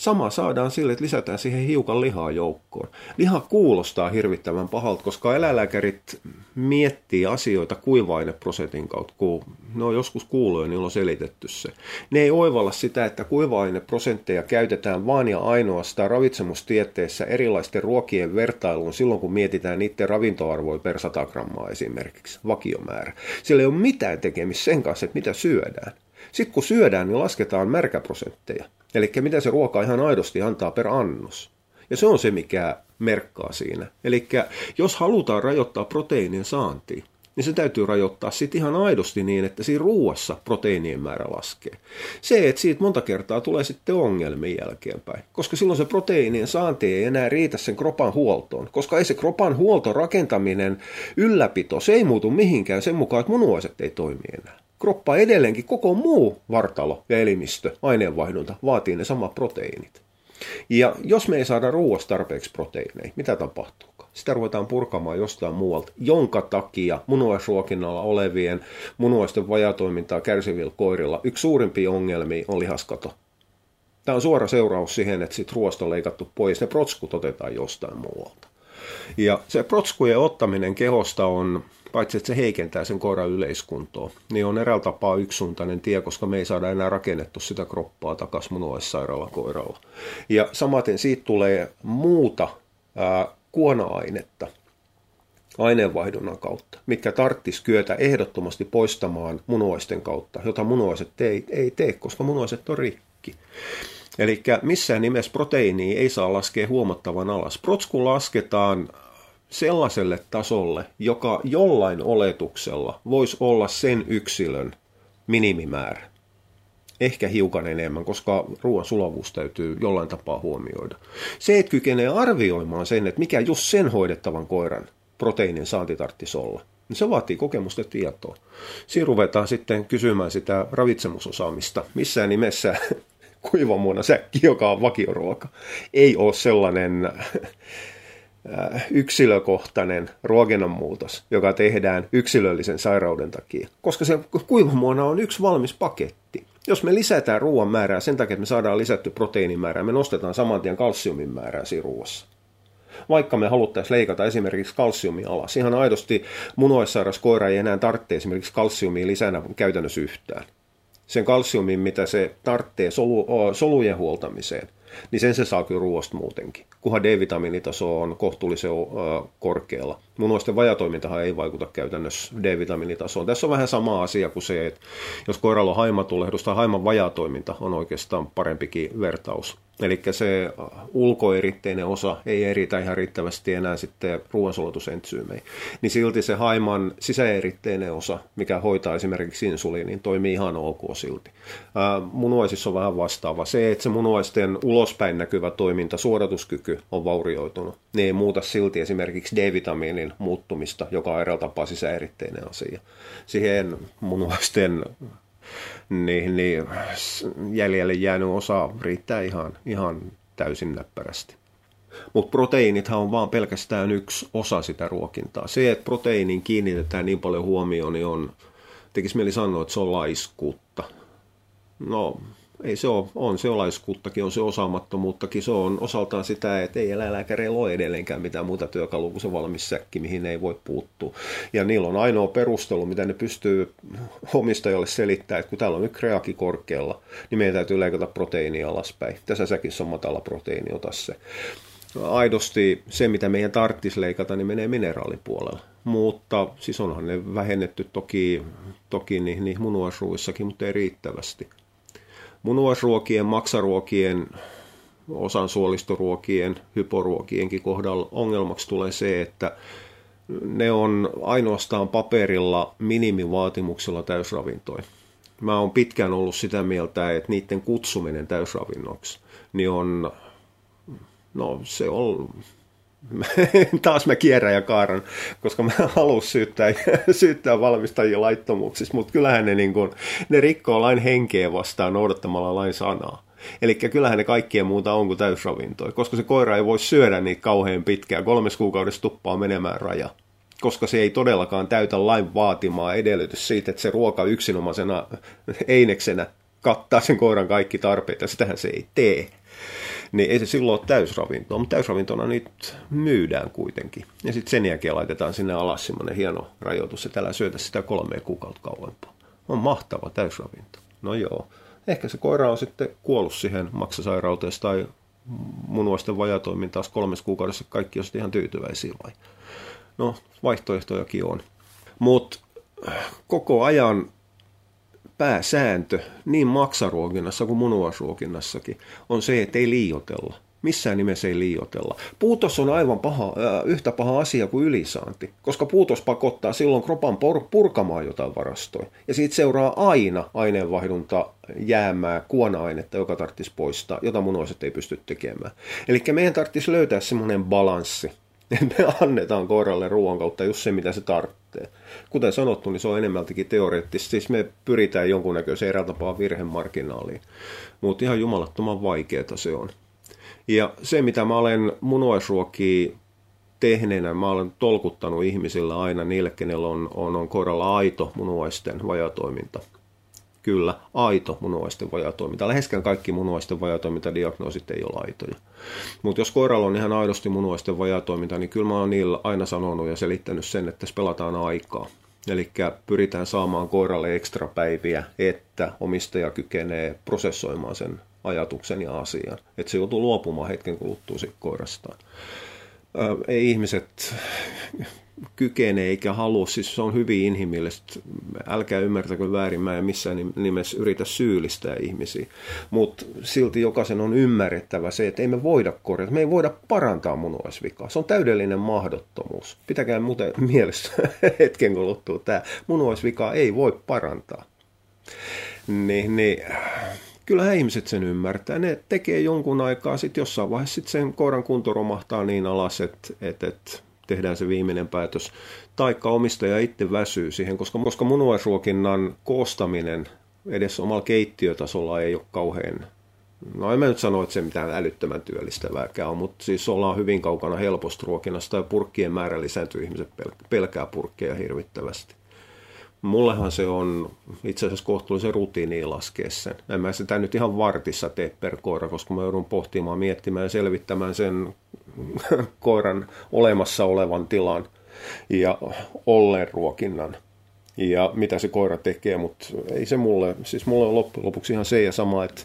[0.02, 2.90] Sama saadaan sille, että lisätään siihen hiukan lihaa joukkoon.
[3.18, 6.20] Liha kuulostaa hirvittävän pahalta, koska eläinlääkärit
[6.56, 9.44] miettii asioita kuiva-aineprosentin kautta, kun
[9.76, 11.70] ne on joskus kuullut ja niillä on selitetty se.
[12.12, 19.20] Ne ei oivalla sitä, että kuiva-aineprosentteja käytetään vain ja ainoastaan ravitsemustieteessä erilaisten ruokien vertailuun silloin,
[19.20, 23.14] kun mietitään niiden ravintoarvoja per 100 grammaa esimerkiksi, vakiomäärä.
[23.44, 25.92] Sillä ei ole mitään tekemistä sen kanssa, että mitä syödään.
[26.32, 28.66] Sitten kun syödään, niin lasketaan märkäprosentteja.
[28.96, 31.52] Eli mitä se ruoka ihan aidosti antaa per annos.
[31.90, 33.86] Ja se on se, mikä merkkaa siinä.
[34.04, 34.28] Eli
[34.78, 37.04] jos halutaan rajoittaa proteiinin saantia,
[37.36, 41.74] niin se täytyy rajoittaa sitten ihan aidosti niin, että siinä ruuassa proteiinien määrä laskee.
[42.22, 47.04] Se, että siitä monta kertaa tulee sitten ongelmia jälkeenpäin, koska silloin se proteiinien saanti ei
[47.04, 50.78] enää riitä sen kropan huoltoon, koska ei se kropan huolto, rakentaminen,
[51.18, 55.94] ylläpito, se ei muutu mihinkään sen mukaan, että munuaiset ei toimi enää kroppa edelleenkin, koko
[55.94, 60.02] muu vartalo ja elimistö, aineenvaihdunta, vaatii ne samat proteiinit.
[60.70, 63.90] Ja jos me ei saada ruoasta tarpeeksi proteiineja, mitä tapahtuu?
[64.14, 68.66] Sitä ruvetaan purkamaan jostain muualta, jonka takia munuaisruokinnalla olevien
[68.98, 73.14] munuaisten vajatoimintaa kärsivillä koirilla yksi suurimpia ongelmia on lihaskato.
[74.06, 77.98] Tämä on suora seuraus siihen, että sit ruoasta on leikattu pois, ne protskut otetaan jostain
[77.98, 78.48] muualta.
[79.18, 84.58] Ja se protskujen ottaminen kehosta on, paitsi että se heikentää sen koiran yleiskuntoa, niin on
[84.58, 89.80] eräällä tapaa yksisuuntainen tie, koska me ei saada enää rakennettu sitä kroppaa takaisin munuaissairaalla koiralla.
[90.30, 92.48] Ja samaten siitä tulee muuta
[92.96, 94.48] ää, kuona-ainetta
[95.58, 102.24] aineenvaihdunnan kautta, mitkä tarttis kyetä ehdottomasti poistamaan munuaisten kautta, jota munuaiset ei, ei tee, koska
[102.24, 103.36] munuaiset on rikki.
[104.20, 107.58] Eli missään nimessä proteiiniä ei saa laskea huomattavan alas.
[107.58, 108.90] Protsku lasketaan
[109.52, 114.76] sellaiselle tasolle, joka jollain oletuksella voisi olla sen yksilön
[115.28, 116.12] minimimäärä.
[117.00, 120.96] Ehkä hiukan enemmän, koska ruoan sulavuus täytyy jollain tapaa huomioida.
[121.40, 126.62] Se, että kykenee arvioimaan sen, että mikä just sen hoidettavan koiran proteiinin saanti tarvitsisi olla,
[126.90, 128.36] niin se vaatii kokemusta tietoa.
[128.88, 131.84] Siinä ruvetaan sitten kysymään sitä ravitsemusosaamista.
[131.96, 132.76] Missään nimessä
[133.52, 135.48] kuivamuona säkki, joka on vakioruoka,
[135.94, 137.12] ei ole sellainen
[138.92, 143.68] yksilökohtainen ruokinnan muutos, joka tehdään yksilöllisen sairauden takia.
[143.82, 146.46] Koska se kuivamuona on yksi valmis paketti.
[146.68, 150.34] Jos me lisätään ruoan määrää sen takia, että me saadaan lisätty proteiinin määrää, me nostetaan
[150.34, 152.26] saman tien kalsiumin määrää siinä ruoassa.
[153.10, 155.58] Vaikka me haluttaisiin leikata esimerkiksi kalsiumia alas.
[155.58, 156.24] Ihan aidosti
[156.56, 160.46] munuaissairas koira ei enää tarvitse esimerkiksi kalsiumia lisänä käytännössä yhtään
[161.12, 164.68] sen kalsiumin, mitä se tarvitsee solu, solujen huoltamiseen,
[165.12, 168.72] niin sen se saa kyllä ruoasta muutenkin, kunhan D-vitamiinitaso on kohtuullisen
[169.40, 170.00] korkealla.
[170.22, 173.26] Munuaisten vajatoimintahan ei vaikuta käytännössä D-vitamiinitasoon.
[173.26, 174.80] Tässä on vähän sama asia kuin se, että
[175.28, 179.58] jos koiralla on haimatulehdus tai haiman vajatoiminta on oikeastaan parempikin vertaus.
[179.82, 180.54] Eli se
[180.94, 185.44] ulkoeritteinen osa ei eritä ihan riittävästi enää sitten ruoansulatusentsyymeihin.
[185.82, 191.32] Niin silti se haiman sisäeritteinen osa, mikä hoitaa esimerkiksi insuliinin, toimii ihan ok silti.
[192.12, 193.46] Munuaisissa on vähän vastaava.
[193.46, 199.36] Se, että se munuaisten ulospäin näkyvä toiminta, suodatuskyky on vaurioitunut, niin ei muuta silti esimerkiksi
[199.36, 202.80] D-vitamiinin muuttumista, joka on eräällä tapaa sisäeritteinen asia.
[203.26, 204.86] Siihen munuaisten
[205.90, 206.66] niin, niin
[207.52, 210.02] jäljelle jäänyt osa riittää ihan, ihan
[210.36, 211.36] täysin näppärästi.
[212.14, 215.48] Mutta proteiinithan on vaan pelkästään yksi osa sitä ruokintaa.
[215.48, 218.32] Se, että proteiiniin kiinnitetään niin paljon huomioon, niin on,
[218.94, 220.84] tekisi mieli sanoa, että se on laiskuutta.
[221.80, 222.22] No,
[222.64, 226.92] ei se ole, on se olaiskuuttakin, on se osaamattomuuttakin, se on osaltaan sitä, että ei
[226.92, 231.14] eläinlääkäreillä ole edelleenkään mitään muuta työkalua kuin se valmis säkki, mihin ei voi puuttua.
[231.54, 233.74] Ja niillä on ainoa perustelu, mitä ne pystyy
[234.34, 239.18] omistajalle selittämään, että kun täällä on nyt kreaki korkealla, niin meidän täytyy leikata proteiinia alaspäin.
[239.26, 241.16] Tässä säkissä on matala proteiini, ota se.
[242.04, 245.60] Aidosti se, mitä meidän tarvitsisi leikata, niin menee mineraalipuolella.
[245.84, 248.44] Mutta siis onhan ne vähennetty toki,
[248.90, 251.48] toki niihin, niihin munuaisruuissakin, mutta ei riittävästi
[252.44, 254.28] munuaisruokien, maksaruokien,
[255.10, 259.58] osan suolistoruokien, hyporuokienkin kohdalla ongelmaksi tulee se, että
[260.46, 264.84] ne on ainoastaan paperilla minimivaatimuksella täysravintoja.
[265.42, 269.20] Mä oon pitkään ollut sitä mieltä, että niiden kutsuminen täysravinnoksi
[269.54, 270.12] niin on,
[271.34, 272.30] no se on
[273.82, 275.04] taas mä kierrän ja kaaran,
[275.42, 276.74] koska mä haluan syyttää,
[277.12, 279.96] syyttää valmistajia laittomuuksissa, mutta kyllähän ne, niin kun,
[280.30, 283.24] ne rikkoo lain henkeä vastaan noudattamalla lain sanaa.
[283.62, 287.42] Eli kyllähän ne kaikkien muuta on kuin täysravintoja, koska se koira ei voi syödä niitä
[287.42, 288.24] kauhean pitkään.
[288.24, 290.10] Kolmes kuukaudessa tuppaa menemään raja
[290.62, 295.08] koska se ei todellakaan täytä lain vaatimaa edellytys siitä, että se ruoka yksinomaisena
[295.68, 296.28] eineksenä
[296.62, 299.30] kattaa sen koiran kaikki tarpeet, ja sitähän se ei tee
[300.12, 304.06] niin ei se silloin ole täysravintoa, mutta täysravintona nyt myydään kuitenkin.
[304.24, 308.20] Ja sitten sen jälkeen laitetaan sinne alas semmoinen hieno rajoitus, että älä syötä sitä kolme
[308.20, 309.14] kuukautta kauempaa.
[309.50, 310.80] On mahtava täysravinto.
[311.02, 311.48] No joo,
[311.88, 314.88] ehkä se koira on sitten kuollut siihen maksasairauteen tai
[315.68, 319.12] munuaisten vajatoimin taas kolmes kuukaudessa kaikki on ihan tyytyväisiä vai?
[319.98, 321.42] No, vaihtoehtojakin on.
[322.00, 322.40] Mutta
[323.28, 324.10] koko ajan
[325.22, 328.78] pääsääntö niin maksaruokinnassa kuin munuaisruokinnassakin
[329.10, 330.36] on se, että ei liiotella.
[330.62, 331.96] Missään nimessä ei liiotella.
[332.20, 337.18] Puutos on aivan paha, äh, yhtä paha asia kuin ylisaanti, koska puutos pakottaa silloin kropan
[337.52, 338.86] purkamaan jotain varastoja.
[339.08, 341.30] Ja siitä seuraa aina aineenvaihdunta
[341.60, 345.52] jäämää kuona-ainetta, joka tarvitsisi poistaa, jota munuaiset ei pysty tekemään.
[345.88, 348.12] Eli meidän tarvitsisi löytää semmoinen balanssi,
[348.52, 351.70] että me annetaan koiralle ruoan kautta just se, mitä se tarvitsee.
[352.10, 354.10] Kuten sanottu, niin se on enemmältikin teoreettista.
[354.10, 357.22] Siis me pyritään jonkunnäköiseen erätapaan virhemarginaaliin.
[357.82, 359.70] Mutta ihan jumalattoman vaikeaa se on.
[360.48, 362.92] Ja se, mitä mä olen munuaisruokia
[363.60, 369.60] tehneenä, mä olen tolkuttanut ihmisillä aina niille, kenellä on, on, on koiralla aito munuaisten vajatoiminta.
[370.44, 372.48] Kyllä, aito munuaisten vajatoiminta.
[372.48, 375.36] Läheskään kaikki munuaisten vajatoimintadiagnoosit ei ole aitoja.
[376.02, 379.88] Mutta jos koiralla on ihan aidosti munuaisten vajatoiminta, niin kyllä mä oon niillä aina sanonut
[379.88, 381.88] ja selittänyt sen, että se pelataan aikaa.
[382.28, 382.52] Eli
[382.86, 389.38] pyritään saamaan koiralle ekstra päiviä, että omistaja kykenee prosessoimaan sen ajatuksen ja asian.
[389.58, 391.98] Että se joutuu luopumaan hetken kuluttua koirastaan.
[393.28, 394.16] Ei ihmiset
[395.36, 398.00] kykene eikä halua, siis se on hyvin inhimillistä.
[398.48, 402.26] Älkää ymmärtäkö väärin, mä en missään nimessä yritä syyllistää ihmisiä.
[402.70, 407.16] Mutta silti jokaisen on ymmärrettävä se, että ei me voida korjata, me ei voida parantaa
[407.16, 407.90] munuaisvikaa.
[407.90, 409.58] Se on täydellinen mahdottomuus.
[409.68, 410.92] Pitäkää muuten mielessä
[411.40, 412.42] hetken kuluttua tämä.
[412.68, 414.44] Munuaisvikaa ei voi parantaa.
[415.68, 416.42] Niin, niin
[417.26, 418.60] kyllähän ihmiset sen ymmärtää.
[418.60, 423.14] Ne tekee jonkun aikaa, sitten jossain vaiheessa sit sen koiran kunto romahtaa niin alas, että,
[423.22, 423.72] että, että
[424.08, 425.32] tehdään se viimeinen päätös.
[425.76, 430.08] Taikka omistaja itse väsyy siihen, koska, koska munuaisruokinnan koostaminen
[430.46, 432.88] edes omalla keittiötasolla ei ole kauhean
[433.56, 437.22] No en mä nyt sano, että se mitään älyttömän työllistävääkään on, mutta siis ollaan hyvin
[437.22, 440.10] kaukana helposta ruokinnasta ja purkkien määrä lisääntyy, ihmiset
[440.50, 442.16] pelkää purkkeja hirvittävästi.
[443.02, 444.12] Mullehan se on
[444.44, 446.56] itse asiassa kohtuullisen rutiini laskea sen.
[446.70, 450.50] En mä sitä nyt ihan vartissa tee per koira, koska mä joudun pohtimaan, miettimään ja
[450.50, 451.56] selvittämään sen
[452.60, 454.68] koiran olemassa olevan tilan
[455.30, 455.58] ja
[456.06, 457.18] olleen ruokinnan
[457.78, 461.66] ja mitä se koira tekee, mutta ei se mulle, siis mulle on loppujen lopuksi ihan
[461.66, 462.42] se ja sama, että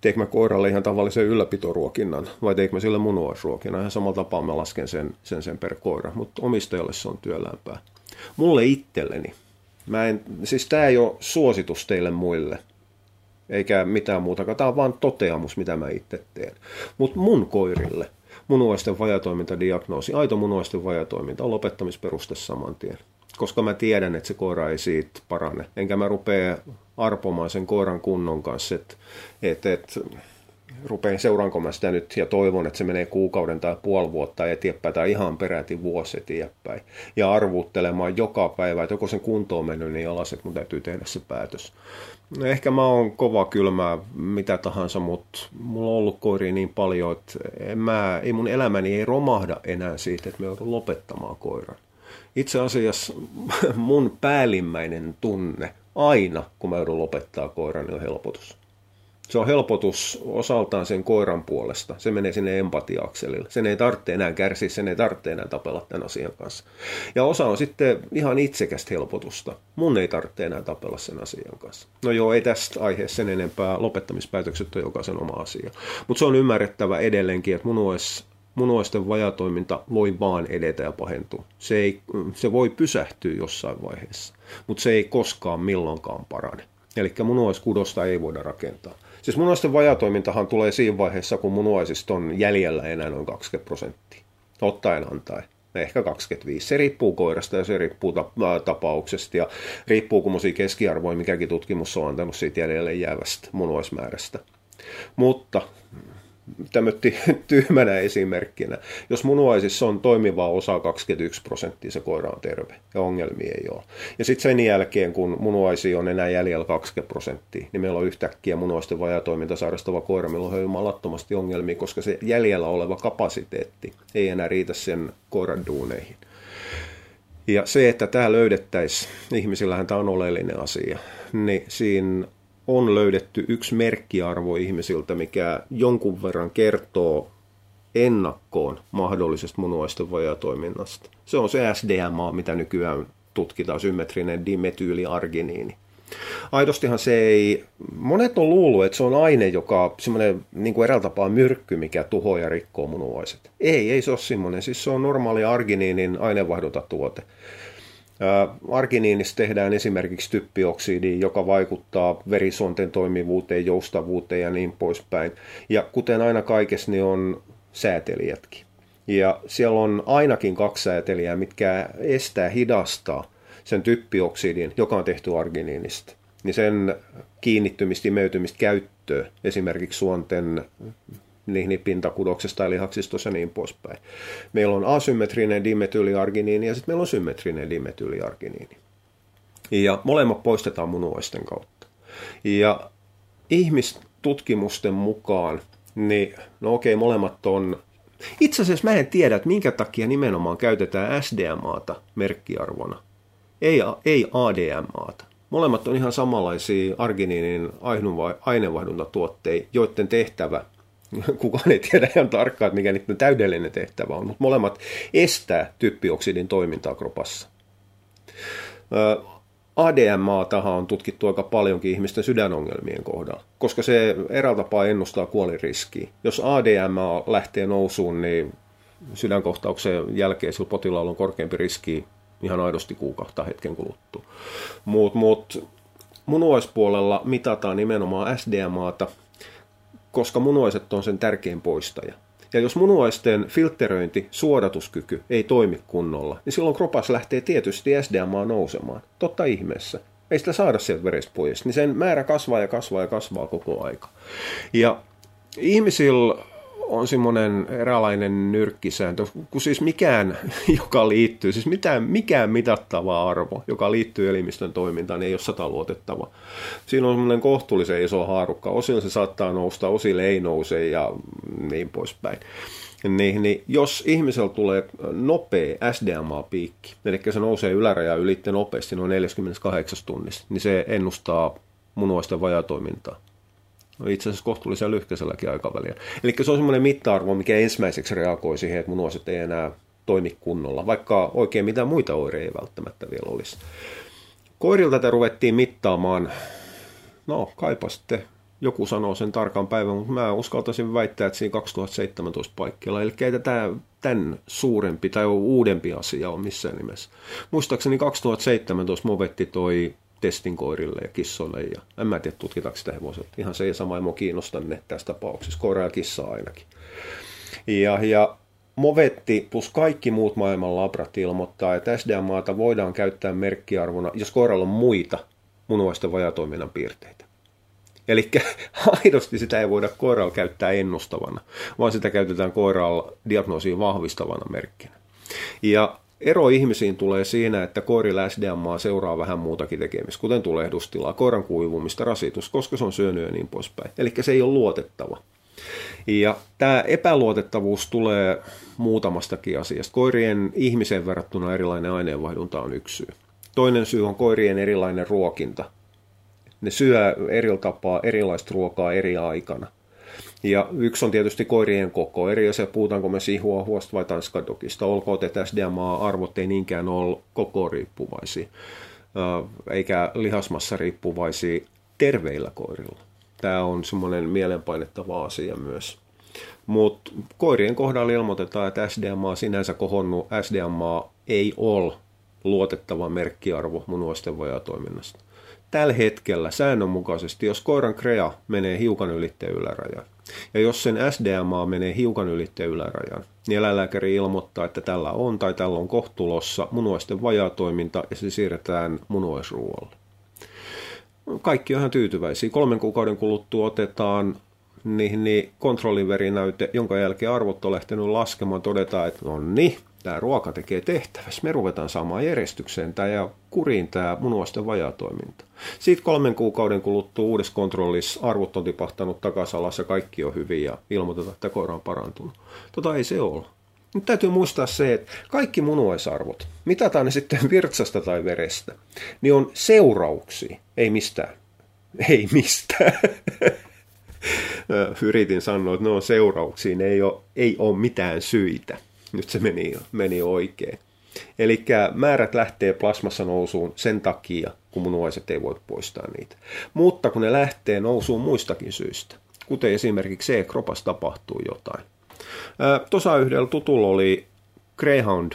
[0.00, 3.80] teekö mä koiralle ihan tavallisen ylläpitoruokinnan vai teekö mä sille munuaisruokinnan.
[3.80, 7.78] Ihan samalla tapaa mä lasken sen, sen, sen per koira, mutta omistajalle se on työlämpää.
[8.36, 9.32] Mulle itselleni,
[9.86, 12.58] mä en, siis tämä ei ole suositus teille muille,
[13.48, 16.54] eikä mitään muuta, tämä on vaan toteamus, mitä mä itse teen.
[16.98, 18.10] Mutta mun koirille
[18.48, 22.98] munuaisten vajatoimintadiagnoosi, aito munuaisten vajatoiminta on lopettamisperuste saman tien.
[23.36, 25.64] Koska mä tiedän, että se koira ei siitä parane.
[25.76, 26.58] Enkä mä rupea
[26.96, 28.94] arpomaan sen koiran kunnon kanssa, että
[29.42, 29.98] et, et,
[30.84, 34.94] rupean seuraanko mä sitä nyt ja toivon, että se menee kuukauden tai puoli vuotta eteenpäin
[34.94, 36.80] tai ihan peräti vuosi eteenpäin.
[37.16, 40.80] Ja arvuuttelemaan joka päivä, että joko sen kunto on mennyt niin alas, että mun täytyy
[40.80, 41.72] tehdä se päätös.
[42.38, 47.12] No ehkä mä oon kova kylmää mitä tahansa, mutta mulla on ollut koiria niin paljon,
[47.12, 51.76] että en mä, ei mun elämäni ei romahda enää siitä, että me joudun lopettamaan koiran.
[52.36, 53.14] Itse asiassa
[53.76, 58.57] mun päällimmäinen tunne aina, kun mä joudun lopettaa koiran, niin on helpotus
[59.28, 61.94] se on helpotus osaltaan sen koiran puolesta.
[61.98, 63.48] Se menee sinne empatiaakselille.
[63.50, 66.64] Sen ei tarvitse enää kärsiä, sen ei tarvitse enää tapella tämän asian kanssa.
[67.14, 69.56] Ja osa on sitten ihan itsekästä helpotusta.
[69.76, 71.88] Mun ei tarvitse enää tapella sen asian kanssa.
[72.04, 73.82] No joo, ei tästä aiheesta sen enempää.
[73.82, 75.70] Lopettamispäätökset on jokaisen oma asia.
[76.08, 81.44] Mutta se on ymmärrettävä edelleenkin, että munuais, munuaisten vajatoiminta voi vaan edetä ja pahentua.
[81.58, 82.00] Se, ei,
[82.34, 84.34] se voi pysähtyä jossain vaiheessa,
[84.66, 86.64] mutta se ei koskaan milloinkaan parane.
[86.96, 88.94] Eli munuaiskudosta ei voida rakentaa.
[89.22, 94.22] Siis munuaisten vajatoimintahan tulee siinä vaiheessa, kun munuaisista on jäljellä enää noin 20 prosenttia.
[94.62, 95.44] Ottaen antaen.
[95.74, 96.66] Ehkä 25.
[96.66, 98.14] Se riippuu koirasta ja se riippuu
[98.64, 99.48] tapauksesta ja
[99.86, 104.38] riippuu kummoisia keskiarvoja, mikäkin tutkimus on antanut siitä jäljelle jäävästä munuaismäärästä.
[105.16, 105.62] Mutta
[106.72, 107.14] tämmötti
[107.46, 108.78] tyhmänä esimerkkinä.
[109.10, 113.82] Jos munuaisissa on toimiva osa 21 prosenttia, se koira on terve ja ongelmia ei ole.
[114.18, 118.56] Ja sitten sen jälkeen, kun munuaisia on enää jäljellä 20 prosenttia, niin meillä on yhtäkkiä
[118.56, 124.48] munuaisten vajatoiminta sairastava koira, millä on jumalattomasti ongelmia, koska se jäljellä oleva kapasiteetti ei enää
[124.48, 126.16] riitä sen koiran duuneihin.
[127.46, 130.98] Ja se, että tämä löydettäisiin, ihmisillähän tämä on oleellinen asia,
[131.32, 132.26] niin siinä
[132.68, 137.30] on löydetty yksi merkkiarvo ihmisiltä, mikä jonkun verran kertoo
[137.94, 141.10] ennakkoon mahdollisesta munuaisten vajatoiminnasta.
[141.24, 145.76] Se on se SDMA, mitä nykyään tutkitaan, symmetrinen dimetyyliarginiini.
[146.52, 147.64] Aidostihan se ei,
[147.96, 152.04] monet on luullut, että se on aine, joka semmoinen niin kuin eräällä tapaa myrkky, mikä
[152.04, 153.50] tuhoaa ja rikkoo munuaiset.
[153.60, 157.22] Ei, ei se ole semmoinen, siis se on normaali arginiinin aineenvaihdunta tuote.
[158.70, 165.32] Arginiinista tehdään esimerkiksi typpioksidi, joka vaikuttaa verisuonten toimivuuteen, joustavuuteen ja niin poispäin.
[165.68, 168.64] Ja kuten aina kaikessa, niin on säätelijätkin.
[169.06, 173.30] Ja siellä on ainakin kaksi säätelijää, mitkä estää, hidastaa
[173.64, 176.12] sen typpioksidin, joka on tehty arginiinista.
[176.44, 176.94] Niin sen
[177.40, 180.64] kiinnittymistä, imeytymistä käyttöön, esimerkiksi suonten
[181.54, 183.98] niin pintakudoksesta tai lihaksistossa ja niin poispäin.
[184.52, 188.76] Meillä on asymmetrinen dimetyyliarginiini ja sitten meillä on symmetrinen dimetyyliarginiini.
[189.70, 191.86] Ja molemmat poistetaan munuaisten kautta.
[192.44, 192.90] Ja
[193.50, 195.60] ihmistutkimusten mukaan,
[195.94, 197.82] niin no okei, molemmat on
[198.40, 203.02] itse asiassa mä en tiedä, että minkä takia nimenomaan käytetään SDMAta merkkiarvona,
[203.62, 205.24] ei, ei ADMAta.
[205.50, 207.68] Molemmat on ihan samanlaisia arginiinin
[208.40, 210.64] aineenvaihduntatuotteita, joiden tehtävä,
[211.40, 214.78] kukaan ei tiedä ihan tarkkaan, mikä niiden täydellinen tehtävä on, mutta molemmat
[215.14, 217.48] estää typpioksidin toimintaa kropassa.
[219.76, 226.08] ADMA-taha on tutkittu aika paljonkin ihmisten sydänongelmien kohdalla, koska se eräällä tapaa ennustaa kuoliriskiä.
[226.24, 228.52] Jos ADMA lähtee nousuun, niin
[229.14, 232.04] sydänkohtauksen jälkeen sillä potilaalla on korkeampi riski
[232.42, 234.22] ihan aidosti kuukautta hetken kuluttua.
[234.84, 235.68] Mutta mut,
[236.26, 239.06] munuaispuolella mitataan nimenomaan SDMAta,
[240.18, 242.14] koska munuaiset on sen tärkein poistaja.
[242.52, 249.02] Ja jos munuaisten filtteröinti, suodatuskyky ei toimi kunnolla, niin silloin kropas lähtee tietysti SDMA nousemaan.
[249.18, 250.00] Totta ihmeessä.
[250.30, 251.64] Ei sitä saada sieltä verestä pois.
[251.64, 254.08] Niin sen määrä kasvaa ja kasvaa ja kasvaa koko aika.
[254.72, 255.00] Ja
[255.58, 256.44] ihmisillä
[256.88, 260.38] on semmoinen eräänlainen nyrkkisääntö, kun siis mikään,
[260.78, 266.30] joka liittyy, siis mitään, mikään mitattava arvo, joka liittyy elimistön toimintaan, ei ole sataluotettava.
[266.86, 268.70] Siinä on semmoinen kohtuullisen iso haarukka.
[268.70, 271.12] Osin se saattaa nousta, osille ei nouse ja
[271.70, 272.38] niin poispäin.
[273.08, 279.98] Niin, niin jos ihmisellä tulee nopea SDMA-piikki, eli se nousee yläraja ylitte nopeasti noin 48
[280.06, 281.54] tunnissa, niin se ennustaa
[281.94, 283.27] munuaisten vajatoimintaa
[284.06, 286.00] itse asiassa kohtuullisen lyhkäiselläkin aikavälillä.
[286.24, 289.70] Eli se on semmoinen mitta-arvo, mikä ensimmäiseksi reagoi siihen, että munuaiset ei enää
[290.06, 293.56] toimi kunnolla, vaikka oikein mitään muita oireita ei välttämättä vielä olisi.
[294.58, 296.32] Koirilta tätä ruvettiin mittaamaan,
[297.26, 298.22] no kaipa sitten
[298.60, 303.02] joku sanoo sen tarkan päivän, mutta mä uskaltaisin väittää, että siinä 2017 paikkeilla.
[303.02, 307.10] Eli ei tätä tämän suurempi tai uudempi asia on missään nimessä.
[307.50, 311.60] Muistaakseni 2017 Movetti toi testin koirille ja kissoille.
[311.60, 313.26] Ja en mä tiedä, tutkitaanko sitä hevoset.
[313.38, 315.58] Ihan se sama emo kiinnostaa ne tässä tapauksessa.
[315.58, 316.64] Koira ja kissa ainakin.
[317.66, 318.38] Ja, ja
[318.78, 324.68] Movetti plus kaikki muut maailman labrat ilmoittaa, että SDMAta voidaan käyttää merkkiarvona, jos koiralla on
[324.68, 325.18] muita
[325.68, 327.24] munuaisten vajatoiminnan piirteitä.
[328.08, 328.30] Eli
[329.04, 331.40] aidosti sitä ei voida koiralla käyttää ennustavana,
[331.78, 334.94] vaan sitä käytetään koiralla diagnoosiin vahvistavana merkkinä.
[335.62, 341.44] Ja Ero ihmisiin tulee siinä, että koirilla SDMA seuraa vähän muutakin tekemistä, kuten tulehdustilaa, koiran
[341.44, 343.90] kuivumista, rasitus, koska se on syönyt ja niin poispäin.
[343.98, 345.22] Eli se ei ole luotettava.
[346.06, 348.42] Ja tämä epäluotettavuus tulee
[348.76, 349.92] muutamastakin asiasta.
[349.92, 353.08] Koirien ihmisen verrattuna erilainen aineenvaihdunta on yksi syy.
[353.54, 355.64] Toinen syy on koirien erilainen ruokinta.
[356.60, 359.66] Ne syö eri tapaa erilaista ruokaa eri aikana.
[360.42, 362.30] Ja yksi on tietysti koirien koko.
[362.30, 363.18] Eri asia, puhutaanko me
[363.66, 364.86] huosta vai tanskadokista.
[364.86, 368.48] Olkoon, että SDMA-arvot ei niinkään ole koko riippuvaisia,
[369.70, 371.60] eikä lihasmassa riippuvaisia
[371.98, 372.98] terveillä koirilla.
[373.40, 375.98] Tämä on semmoinen mielenpainettava asia myös.
[376.66, 381.94] Mutta koirien kohdalla ilmoitetaan, että SDMA sinänsä kohonnut SDMA ei ole
[382.44, 385.18] luotettava merkkiarvo munuaisten toiminnasta.
[385.70, 390.04] Tällä hetkellä säännönmukaisesti, jos koiran krea menee hiukan ylitteen ylärajan,
[390.54, 395.54] ja jos sen SDMA menee hiukan ylitteen ylärajan, niin eläinlääkäri ilmoittaa, että tällä on tai
[395.54, 399.96] tällä on kohtulossa munuaisten vajatoiminta ja se siirretään munuaisruoalle.
[401.42, 402.50] Kaikki on ihan tyytyväisiä.
[402.50, 404.36] Kolmen kuukauden kuluttua otetaan
[404.84, 410.52] niin, niin kontrolliverinäyte, jonka jälkeen arvot on lähtenyt laskemaan, todetaan, että no niin, tämä ruoka
[410.52, 411.40] tekee tehtävässä.
[411.44, 415.44] Me ruvetaan saamaan järjestykseen tämä ja kuriin tämä munuaisten vajatoiminta.
[415.78, 420.64] Siitä kolmen kuukauden kuluttua uudessa kontrollissa arvot on tipahtanut takaisin alas ja kaikki on hyvin
[420.64, 422.32] ja ilmoitetaan, että koira on parantunut.
[422.72, 423.44] Tota ei se ole.
[423.94, 428.74] Nyt täytyy muistaa se, että kaikki munuaisarvot, mitataan ne sitten virtsasta tai verestä,
[429.20, 431.34] niin on seurauksia, ei mistään.
[432.08, 432.98] Ei mistään.
[435.02, 438.78] Yritin sanoa, että ne on seurauksia, ne ei ole, ei ole mitään syitä.
[439.12, 440.78] Nyt se meni, meni oikein.
[441.38, 446.36] Eli määrät lähtee plasmassa nousuun sen takia, kun munuaiset ei voi poistaa niitä.
[446.74, 449.16] Mutta kun ne lähtee nousuun muistakin syistä,
[449.46, 451.84] kuten esimerkiksi se, että kropassa tapahtuu jotain.
[452.90, 454.26] Tuossa yhdellä tutulla oli
[454.76, 455.32] Greyhound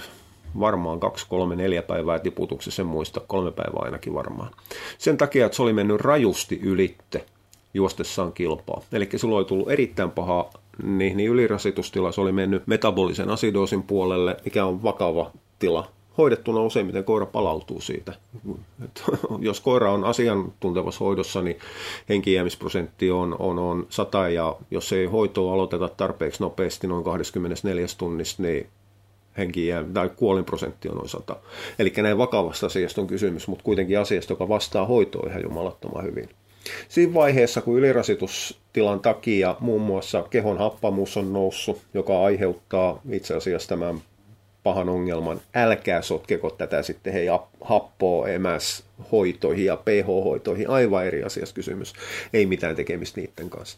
[0.59, 4.51] varmaan kaksi, kolme, neljä päivää tiputuksessa, en muista, kolme päivää ainakin varmaan.
[4.97, 7.25] Sen takia, että se oli mennyt rajusti ylitte
[7.73, 8.81] juostessaan kilpaa.
[8.91, 10.49] Eli sulla oli tullut erittäin paha
[10.83, 15.87] niin, niin ylirasitustila, se oli mennyt metabolisen asidoosin puolelle, mikä on vakava tila.
[16.17, 18.13] Hoidettuna useimmiten koira palautuu siitä.
[18.83, 19.03] Et,
[19.39, 21.57] jos koira on asiantuntevassa hoidossa, niin
[22.09, 28.43] henkijäämisprosentti on, on, on 100 ja jos ei hoitoa aloiteta tarpeeksi nopeasti noin 24 tunnissa,
[28.43, 28.67] niin
[29.37, 31.35] henki jää, tai kuolinprosentti on noin 100.
[31.79, 36.29] Eli näin vakavasta asiasta on kysymys, mutta kuitenkin asiasta, joka vastaa hoitoa ihan jumalattoman hyvin.
[36.89, 43.69] Siinä vaiheessa, kun ylirasitustilan takia muun muassa kehon happamuus on noussut, joka aiheuttaa itse asiassa
[43.69, 44.01] tämän
[44.63, 45.41] pahan ongelman.
[45.55, 47.27] Älkää sotkeko tätä sitten hei
[47.61, 50.69] happoa, emäs, hoitoihin ja pH-hoitoihin.
[50.69, 51.93] Aivan eri asiassa kysymys.
[52.33, 53.77] Ei mitään tekemistä niiden kanssa.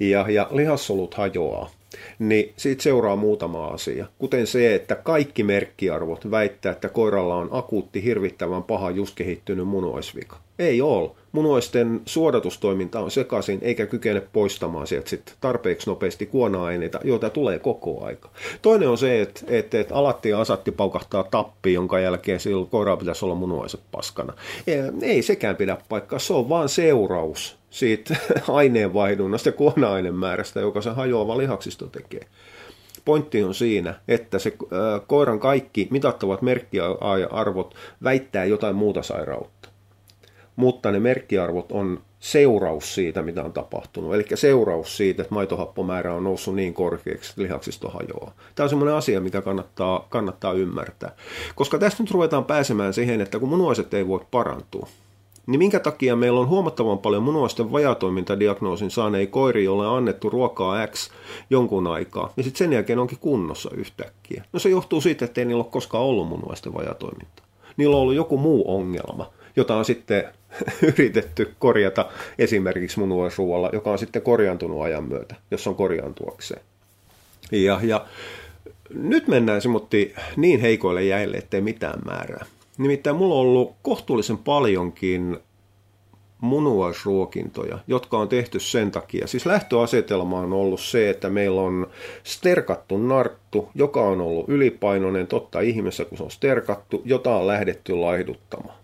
[0.00, 1.70] Ja, ja lihassolut hajoaa
[2.18, 4.06] niin siitä seuraa muutama asia.
[4.18, 10.43] Kuten se, että kaikki merkkiarvot väittää, että koiralla on akuutti hirvittävän paha just kehittynyt munuaisvika.
[10.58, 11.10] Ei ole.
[11.32, 18.04] Munuaisten suodatustoiminta on sekaisin eikä kykene poistamaan sieltä sit tarpeeksi nopeasti kuona-aineita, joita tulee koko
[18.04, 18.30] aika.
[18.62, 22.96] Toinen on se, että, että, että alatti ja asatti paukahtaa tappi, jonka jälkeen sillä koiralla
[22.96, 24.32] pitäisi olla munuaiset paskana.
[25.02, 28.16] Ei, sekään pidä paikkaa, se on vain seuraus siitä
[28.48, 32.26] aineenvaihdunnasta ja kuona-ainemäärästä, joka se hajoava lihaksisto tekee.
[33.04, 34.52] Pointti on siinä, että se
[35.06, 39.53] koiran kaikki mitattavat merkkiarvot väittää jotain muuta sairautta.
[40.56, 44.14] Mutta ne merkkiarvot on seuraus siitä, mitä on tapahtunut.
[44.14, 48.34] Eli seuraus siitä, että maitohappomäärä on noussut niin korkeaksi, että lihaksisto hajoaa.
[48.54, 51.16] Tämä on semmoinen asia, mikä kannattaa, kannattaa ymmärtää.
[51.54, 54.88] Koska tästä nyt ruvetaan pääsemään siihen, että kun munuaiset ei voi parantua,
[55.46, 60.86] niin minkä takia meillä on huomattavan paljon munuaisten vajatoimintadiagnoosin saaneen koiri, jolle on annettu ruokaa
[60.86, 61.10] X
[61.50, 64.44] jonkun aikaa, ja sitten sen jälkeen onkin kunnossa yhtäkkiä?
[64.52, 67.46] No se johtuu siitä, että ei niillä ole koskaan ollut munuaisten vajatoimintaa.
[67.76, 70.24] Niillä on ollut joku muu ongelma, jota on sitten
[70.98, 76.60] yritetty korjata esimerkiksi munuaisruoalla, joka on sitten korjaantunut ajan myötä, jos on korjaantuakseen.
[77.52, 78.06] Ja, ja
[78.94, 82.46] nyt mennään semmoitti niin heikoille jäille, ettei mitään määrää.
[82.78, 85.38] Nimittäin mulla on ollut kohtuullisen paljonkin
[86.40, 89.26] munuaisruokintoja, jotka on tehty sen takia.
[89.26, 91.86] Siis lähtöasetelma on ollut se, että meillä on
[92.22, 97.94] sterkattu narttu, joka on ollut ylipainoinen, totta ihmeessä kun se on sterkattu, jota on lähdetty
[97.94, 98.83] laihduttamaan.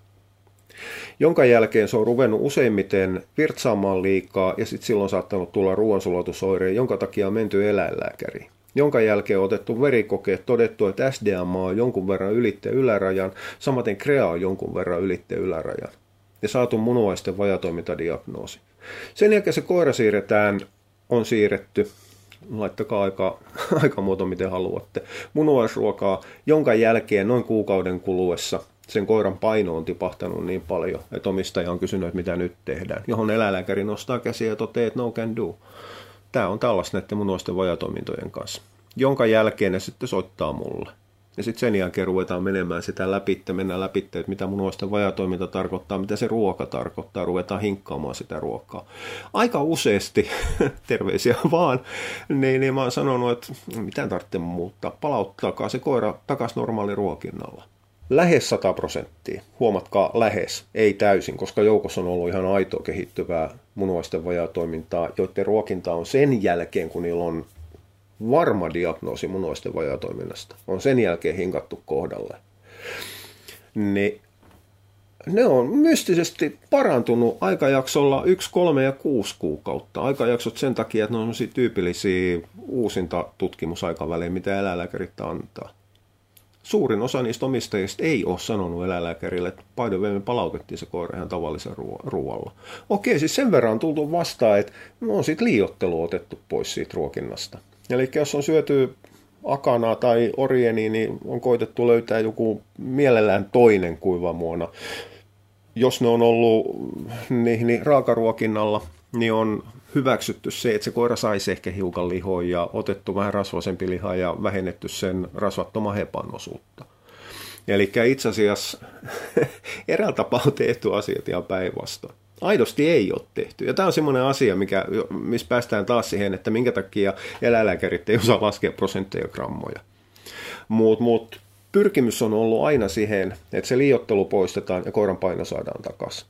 [1.20, 6.96] Jonka jälkeen se on ruvennut useimmiten virtsaamaan liikaa ja sitten silloin saattanut tulla ruoansulatusoireja, jonka
[6.96, 12.32] takia on menty eläinlääkäriin jonka jälkeen on otettu verikokeet, todettu, että SDMA on jonkun verran
[12.32, 15.92] ylitte ylärajan, samaten CREA on jonkun verran ylitte ylärajan.
[16.42, 18.60] Ja saatu munuaisten vajatoimintadiagnoosi.
[19.14, 20.60] Sen jälkeen se koira siirretään,
[21.08, 21.90] on siirretty,
[22.50, 23.38] laittakaa aika,
[23.82, 25.02] aika muoto miten haluatte,
[25.34, 31.70] munuaisruokaa, jonka jälkeen noin kuukauden kuluessa sen koiran paino on tipahtanut niin paljon, että omistaja
[31.70, 33.04] on kysynyt, että mitä nyt tehdään.
[33.06, 35.56] Johon eläinlääkäri nostaa käsiä ja toteaa, että no can do
[36.32, 38.62] tämä on tällaista näiden munuaisten vajatoimintojen kanssa.
[38.96, 40.90] Jonka jälkeen ne sitten soittaa mulle.
[41.36, 45.98] Ja sitten sen jälkeen ruvetaan menemään sitä läpi, mennään läpi, että mitä munuaisten vajatoiminta tarkoittaa,
[45.98, 48.86] mitä se ruoka tarkoittaa, ruvetaan hinkkaamaan sitä ruokaa.
[49.32, 50.28] Aika useasti,
[50.86, 51.80] terveisiä vaan,
[52.28, 57.64] niin, niin mä oon sanonut, että mitään tarvitse muuttaa, palauttakaa se koira takaisin normaali ruokinnalla
[58.10, 59.42] lähes 100 prosenttia.
[59.60, 65.92] Huomatkaa lähes, ei täysin, koska joukossa on ollut ihan aitoa kehittyvää munuaisten vajatoimintaa, joiden ruokinta
[65.94, 67.46] on sen jälkeen, kun niillä on
[68.30, 72.36] varma diagnoosi munuaisten vajatoiminnasta, on sen jälkeen hinkattu kohdalle.
[73.74, 74.20] Niin
[75.26, 80.00] ne on mystisesti parantunut aikajaksolla 1, 3 ja 6 kuukautta.
[80.00, 85.79] Aikajaksot sen takia, että ne on tyypillisiä uusinta tutkimusaikavälejä, mitä eläinlääkärit antaa
[86.62, 91.28] suurin osa niistä omistajista ei ole sanonut eläinlääkärille, että by me palautettiin se koira ihan
[91.28, 91.72] tavallisen
[92.04, 92.52] ruoalla.
[92.90, 96.94] Okei, siis sen verran on tultu vastaan, että no on siitä liiottelu otettu pois siitä
[96.94, 97.58] ruokinnasta.
[97.90, 98.94] Eli jos on syöty
[99.44, 104.68] akanaa tai orieni, niin on koitettu löytää joku mielellään toinen kuivamuona.
[105.74, 106.66] Jos ne on ollut
[107.30, 112.70] niin, niin raakaruokinnalla, niin on hyväksytty se, että se koira saisi ehkä hiukan lihoa ja
[112.72, 116.84] otettu vähän rasvasempi liha ja vähennetty sen rasvattoman hepan osuutta.
[117.68, 118.78] Eli itse asiassa
[119.88, 122.14] eräällä tapaa on tehty asiat ihan päinvastoin.
[122.40, 123.64] Aidosti ei ole tehty.
[123.64, 128.16] Ja tämä on semmoinen asia, mikä, missä päästään taas siihen, että minkä takia eläinlääkärit ei
[128.16, 129.80] osaa laskea prosentteja grammoja.
[130.68, 131.40] Mutta mut,
[131.72, 136.26] pyrkimys on ollut aina siihen, että se liiottelu poistetaan ja koiran paino saadaan takaisin.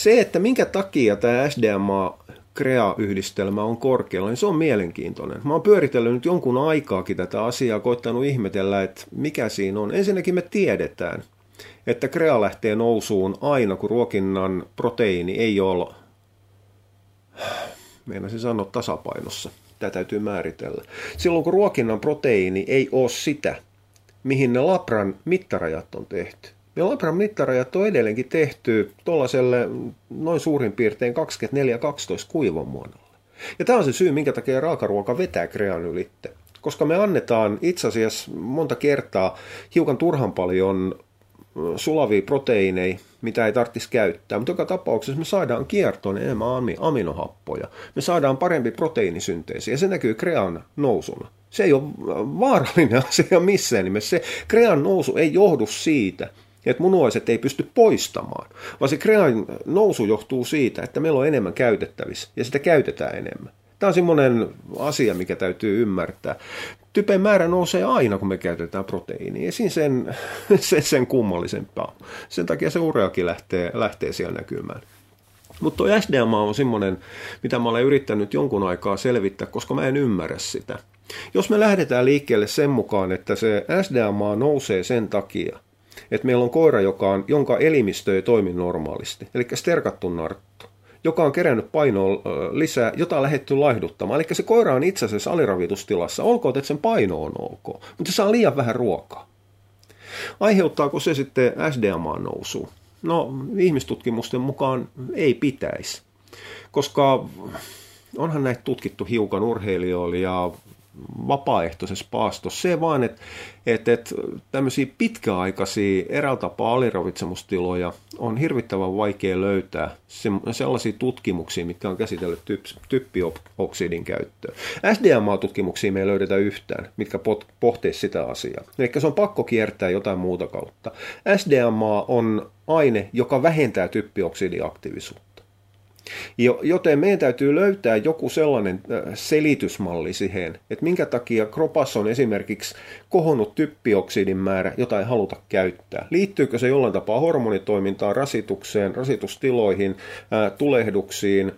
[0.00, 2.18] Se, että minkä takia tämä SDMA
[2.56, 5.40] Crea-yhdistelmä on korkealla, niin se on mielenkiintoinen.
[5.44, 9.94] Mä oon pyöritellyt nyt jonkun aikaakin tätä asiaa, koittanut ihmetellä, että mikä siinä on.
[9.94, 11.22] Ensinnäkin me tiedetään,
[11.86, 15.94] että Crea lähtee nousuun aina, kun ruokinnan proteiini ei ole,
[18.06, 19.50] meinasin sanoa tasapainossa.
[19.78, 20.84] Tämä täytyy määritellä.
[21.16, 23.56] Silloin kun ruokinnan proteiini ei ole sitä,
[24.24, 26.48] mihin ne Labran mittarajat on tehty.
[26.76, 29.68] Ja Labran mittarajat on edelleenkin tehty tuollaiselle
[30.10, 31.16] noin suurin piirtein 24-12
[32.28, 33.10] kuivamuodolle.
[33.58, 36.32] Ja tämä on se syy, minkä takia raakaruoka vetää krean ylitte.
[36.60, 39.38] Koska me annetaan itse asiassa monta kertaa
[39.74, 40.94] hiukan turhan paljon
[41.76, 46.48] sulavia proteiineja, mitä ei tarvitsisi käyttää, mutta joka tapauksessa me saadaan kiertoon enemmän
[46.80, 47.68] aminohappoja.
[47.94, 51.28] Me saadaan parempi proteiinisynteesi ja se näkyy krean nousuna.
[51.50, 51.82] Se ei ole
[52.40, 54.10] vaarallinen asia missään nimessä.
[54.10, 56.30] Se krean nousu ei johdu siitä,
[56.66, 58.50] että munuaiset ei pysty poistamaan,
[58.80, 63.52] vaan se krean nousu johtuu siitä, että meillä on enemmän käytettävissä ja sitä käytetään enemmän.
[63.78, 64.48] Tämä on semmoinen
[64.78, 66.36] asia, mikä täytyy ymmärtää.
[66.92, 69.46] Typen määrä nousee aina, kun me käytetään proteiinia.
[69.46, 70.16] Ja siinä sen,
[70.60, 71.96] sen, sen kummallisempaa.
[72.28, 74.80] Sen takia se ureakin lähtee, lähtee siellä näkymään.
[75.60, 76.98] Mutta tuo SDMA on semmoinen,
[77.42, 80.78] mitä mä olen yrittänyt jonkun aikaa selvittää, koska mä en ymmärrä sitä.
[81.34, 85.58] Jos me lähdetään liikkeelle sen mukaan, että se SDMA nousee sen takia,
[86.10, 90.66] että meillä on koira, joka on, jonka elimistö ei toimi normaalisti, eli sterkattu narttu,
[91.04, 94.20] joka on kerännyt painoa lisää, jota on lähdetty laihduttamaan.
[94.20, 97.66] Eli se koira on itse asiassa aliravitustilassa, olkoon, että sen paino on ok,
[97.98, 99.28] mutta se saa liian vähän ruokaa.
[100.40, 102.68] Aiheuttaako se sitten SDMA nousu?
[103.02, 106.02] No, ihmistutkimusten mukaan ei pitäisi,
[106.70, 107.24] koska
[108.16, 110.50] onhan näitä tutkittu hiukan urheilijoilla ja
[111.28, 112.60] vapaaehtoisessa paastossa.
[112.60, 113.22] Se vaan, että
[113.66, 114.14] et, et,
[114.52, 119.96] tämmöisiä pitkäaikaisia eräällä tapaa aliravitsemustiloja on hirvittävän vaikea löytää
[120.52, 122.40] sellaisia tutkimuksia, mitkä on käsitellyt
[122.88, 124.54] typpioksidin käyttöä.
[124.94, 127.18] SDMA-tutkimuksia me ei löydetä yhtään, mitkä
[127.60, 128.64] pohtii sitä asiaa.
[128.78, 130.90] Eli se on pakko kiertää jotain muuta kautta.
[131.36, 135.29] SDMA on aine, joka vähentää typpioksidiaktiivisuutta.
[136.62, 138.80] Joten meidän täytyy löytää joku sellainen
[139.14, 142.74] selitysmalli siihen, että minkä takia kropassa on esimerkiksi
[143.08, 146.06] kohonnut typpioksidin määrä, jota ei haluta käyttää.
[146.10, 149.96] Liittyykö se jollain tapaa hormonitoimintaan, rasitukseen, rasitustiloihin,
[150.58, 151.52] tulehduksiin,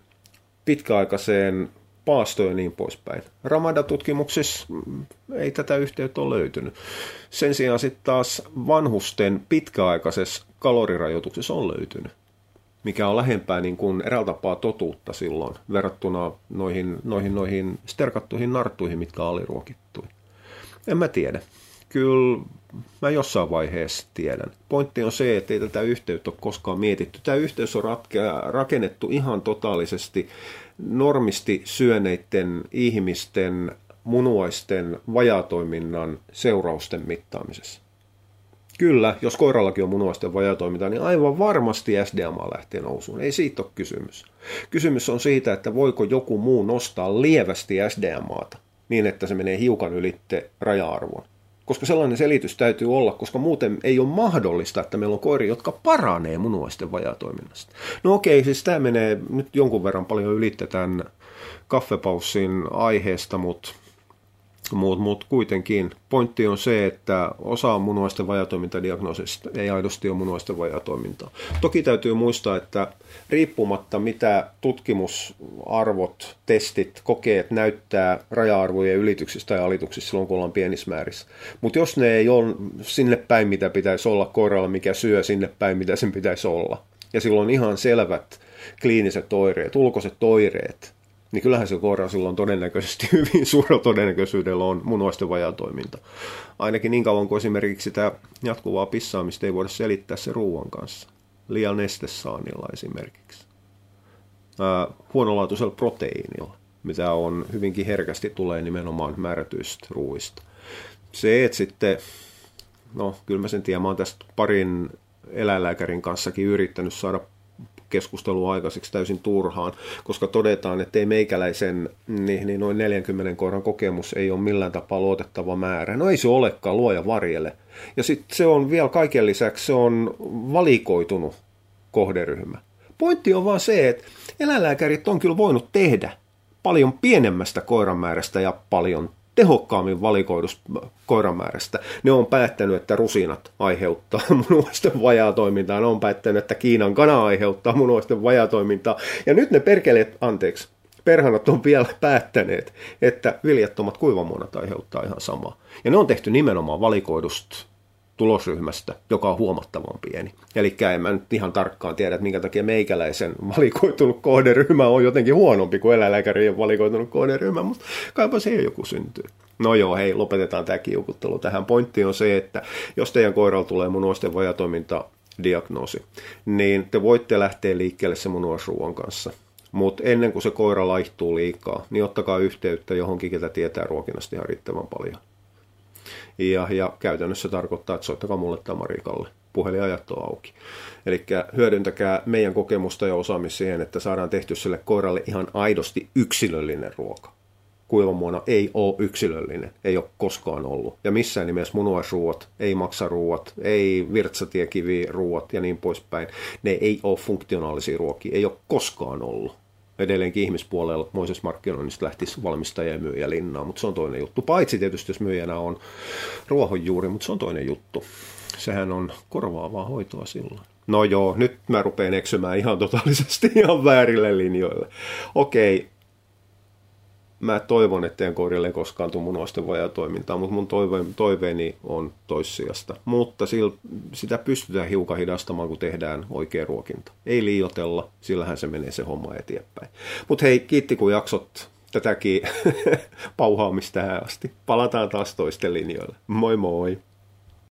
[0.65, 1.69] pitkäaikaiseen
[2.05, 3.23] paastoon ja niin poispäin.
[3.45, 6.75] Ramada-tutkimuksissa mm, ei tätä yhteyttä ole löytynyt.
[7.31, 12.13] Sen sijaan sitten taas vanhusten pitkäaikaisessa kalorirajoituksessa on löytynyt
[12.85, 18.99] mikä on lähempää niin kuin eräällä tapaa totuutta silloin verrattuna noihin, noihin, noihin sterkattuihin narttuihin,
[18.99, 20.09] mitkä on aliruokittuja.
[20.87, 21.41] En mä tiedä.
[21.89, 22.45] Kyllä
[23.03, 24.51] mä jossain vaiheessa tiedän.
[24.69, 27.21] Pointti on se, että ei tätä yhteyttä ole koskaan mietitty.
[27.23, 27.99] Tämä yhteys on
[28.43, 30.29] rakennettu ihan totaalisesti
[30.79, 33.73] normisti syöneiden ihmisten
[34.05, 37.81] munuaisten vajatoiminnan seurausten mittaamisessa.
[38.83, 43.21] Kyllä, jos koirallakin on munuaisten vajatoiminta, niin aivan varmasti SDMA lähtee nousuun.
[43.21, 44.25] Ei siitä ole kysymys.
[44.71, 48.59] Kysymys on siitä, että voiko joku muu nostaa lievästi SDMAta
[48.89, 51.25] niin, että se menee hiukan ylitte raja-arvon.
[51.65, 55.73] Koska sellainen selitys täytyy olla, koska muuten ei ole mahdollista, että meillä on koiri, jotka
[55.73, 57.73] paranee munuaisten vajatoiminnasta.
[58.05, 61.05] No okei, siis tämä menee nyt jonkun verran paljon ylitte tämän
[61.69, 63.73] kaffepaussin aiheesta, mutta
[64.73, 71.31] mutta mut kuitenkin pointti on se, että osa munuaisten vajatoimintadiagnoosista ei aidosti ole munuaisten vajatoimintaa.
[71.61, 72.93] Toki täytyy muistaa, että
[73.31, 81.27] riippumatta mitä tutkimusarvot, testit, kokeet näyttää raja-arvojen ylityksistä ja alituksista silloin, kun ollaan pienissä määrissä.
[81.61, 85.79] Mutta jos ne ei ole sinne päin, mitä pitäisi olla koiralla, mikä syö sinne päin,
[85.79, 86.83] mitä sen pitäisi olla,
[87.13, 88.41] ja silloin ihan selvät
[88.83, 90.95] kliiniset oireet, ulkoiset oireet,
[91.33, 95.99] niin kyllähän se koira silloin todennäköisesti hyvin suurella todennäköisyydellä on munuaisten toiminta.
[96.59, 98.13] Ainakin niin kauan kuin esimerkiksi sitä
[98.43, 101.09] jatkuvaa pissaamista ei voida selittää se ruoan kanssa.
[101.49, 103.47] Liian nestesaanilla esimerkiksi.
[104.61, 110.43] Ää, huonolaatuisella proteiinilla, mitä on hyvinkin herkästi tulee nimenomaan määrätyistä ruuista.
[111.13, 111.99] Se, että sitten,
[112.95, 114.91] no kyllä mä sen tiedän, mä oon tästä parin
[115.31, 117.21] eläinlääkärin kanssakin yrittänyt saada
[117.93, 119.73] keskustelua aikaiseksi täysin turhaan,
[120.05, 125.01] koska todetaan, että ei meikäläisen niin, niin noin 40 koiran kokemus ei ole millään tapaa
[125.01, 125.97] luotettava määrä.
[125.97, 127.57] No ei se olekaan, luoja varjelle.
[127.97, 130.15] Ja sitten se on vielä kaiken lisäksi, se on
[130.53, 131.35] valikoitunut
[131.91, 132.59] kohderyhmä.
[132.99, 134.05] Pointti on vaan se, että
[134.41, 136.13] eläinlääkärit on kyllä voinut tehdä
[136.63, 140.61] paljon pienemmästä koiramäärästä ja paljon tehokkaammin valikoidusta
[141.07, 141.79] koiramäärästä.
[142.03, 145.81] Ne on päättänyt, että rusinat aiheuttaa munuaisten vajatoimintaa.
[145.81, 148.97] Ne on päättänyt, että Kiinan kana aiheuttaa munuaisten vajatoimintaa.
[149.27, 150.69] Ja nyt ne perkeleet, anteeksi,
[151.05, 152.73] perhanat on vielä päättäneet,
[153.03, 155.57] että viljattomat kuivamuonat aiheuttaa ihan samaa.
[155.85, 157.72] Ja ne on tehty nimenomaan valikoidusta
[158.23, 160.35] tulosryhmästä, joka on huomattavan pieni.
[160.57, 165.35] Eli en mä nyt ihan tarkkaan tiedä, että minkä takia meikäläisen valikoitunut kohderyhmä on jotenkin
[165.35, 169.25] huonompi kuin eläinlääkärien valikoitunut kohderyhmä, mutta kaipa siihen joku syntyy.
[169.59, 171.65] No joo, hei, lopetetaan tämä kiukuttelu tähän.
[171.65, 172.63] Pointti on se, että
[172.97, 175.05] jos teidän koiralla tulee munuaisten vajatoiminta
[175.43, 176.03] diagnoosi,
[176.47, 179.33] niin te voitte lähteä liikkeelle se munuaisruuan kanssa.
[179.73, 184.49] Mutta ennen kuin se koira laihtuu liikaa, niin ottakaa yhteyttä johonkin, ketä tietää ruokinnasta ihan
[184.49, 185.19] riittävän paljon.
[186.39, 189.29] Ja, ja käytännössä tarkoittaa, että soittakaa mulle tai Marikalle.
[189.53, 190.53] puhelinajat on auki.
[191.07, 191.25] Eli
[191.57, 197.33] hyödyntäkää meidän kokemusta ja osaamista siihen, että saadaan tehty sille koiralle ihan aidosti yksilöllinen ruoka.
[197.89, 200.99] Kuivamuona ei ole yksilöllinen, ei ole koskaan ollut.
[201.05, 206.29] Ja missään nimessä munuaisruuat, ei maksaruuat, ei virtsatiekiviruuat ja niin poispäin.
[206.63, 209.62] Ne ei ole funktionaalisia ruokia, ei ole koskaan ollut
[210.03, 214.43] edelleenkin ihmispuolella moisessa markkinoinnista lähtisi valmistaja ja myyjä linnaa, mutta se on toinen juttu.
[214.43, 215.79] Paitsi tietysti, jos myyjänä on
[216.49, 218.05] ruohonjuuri, mutta se on toinen juttu.
[218.59, 220.61] Sehän on korvaavaa hoitoa silloin.
[220.87, 224.89] No joo, nyt mä rupean eksymään ihan totaalisesti ihan väärille linjoille.
[225.35, 225.89] Okei,
[227.43, 232.13] mä toivon, että en koirille koskaan tule munuaisten vajaa toimintaa, mutta mun toive, toiveeni on
[232.27, 232.97] toissijasta.
[233.05, 233.69] Mutta sil,
[234.13, 237.13] sitä pystytään hiukan hidastamaan, kun tehdään oikea ruokinta.
[237.27, 239.89] Ei liiotella, sillähän se menee se homma eteenpäin.
[240.29, 242.43] Mutta hei, kiitti kun jaksot tätäkin
[243.37, 244.53] pauhaamista tähän asti.
[244.67, 246.17] Palataan taas toisten linjoille.
[246.27, 246.99] Moi moi!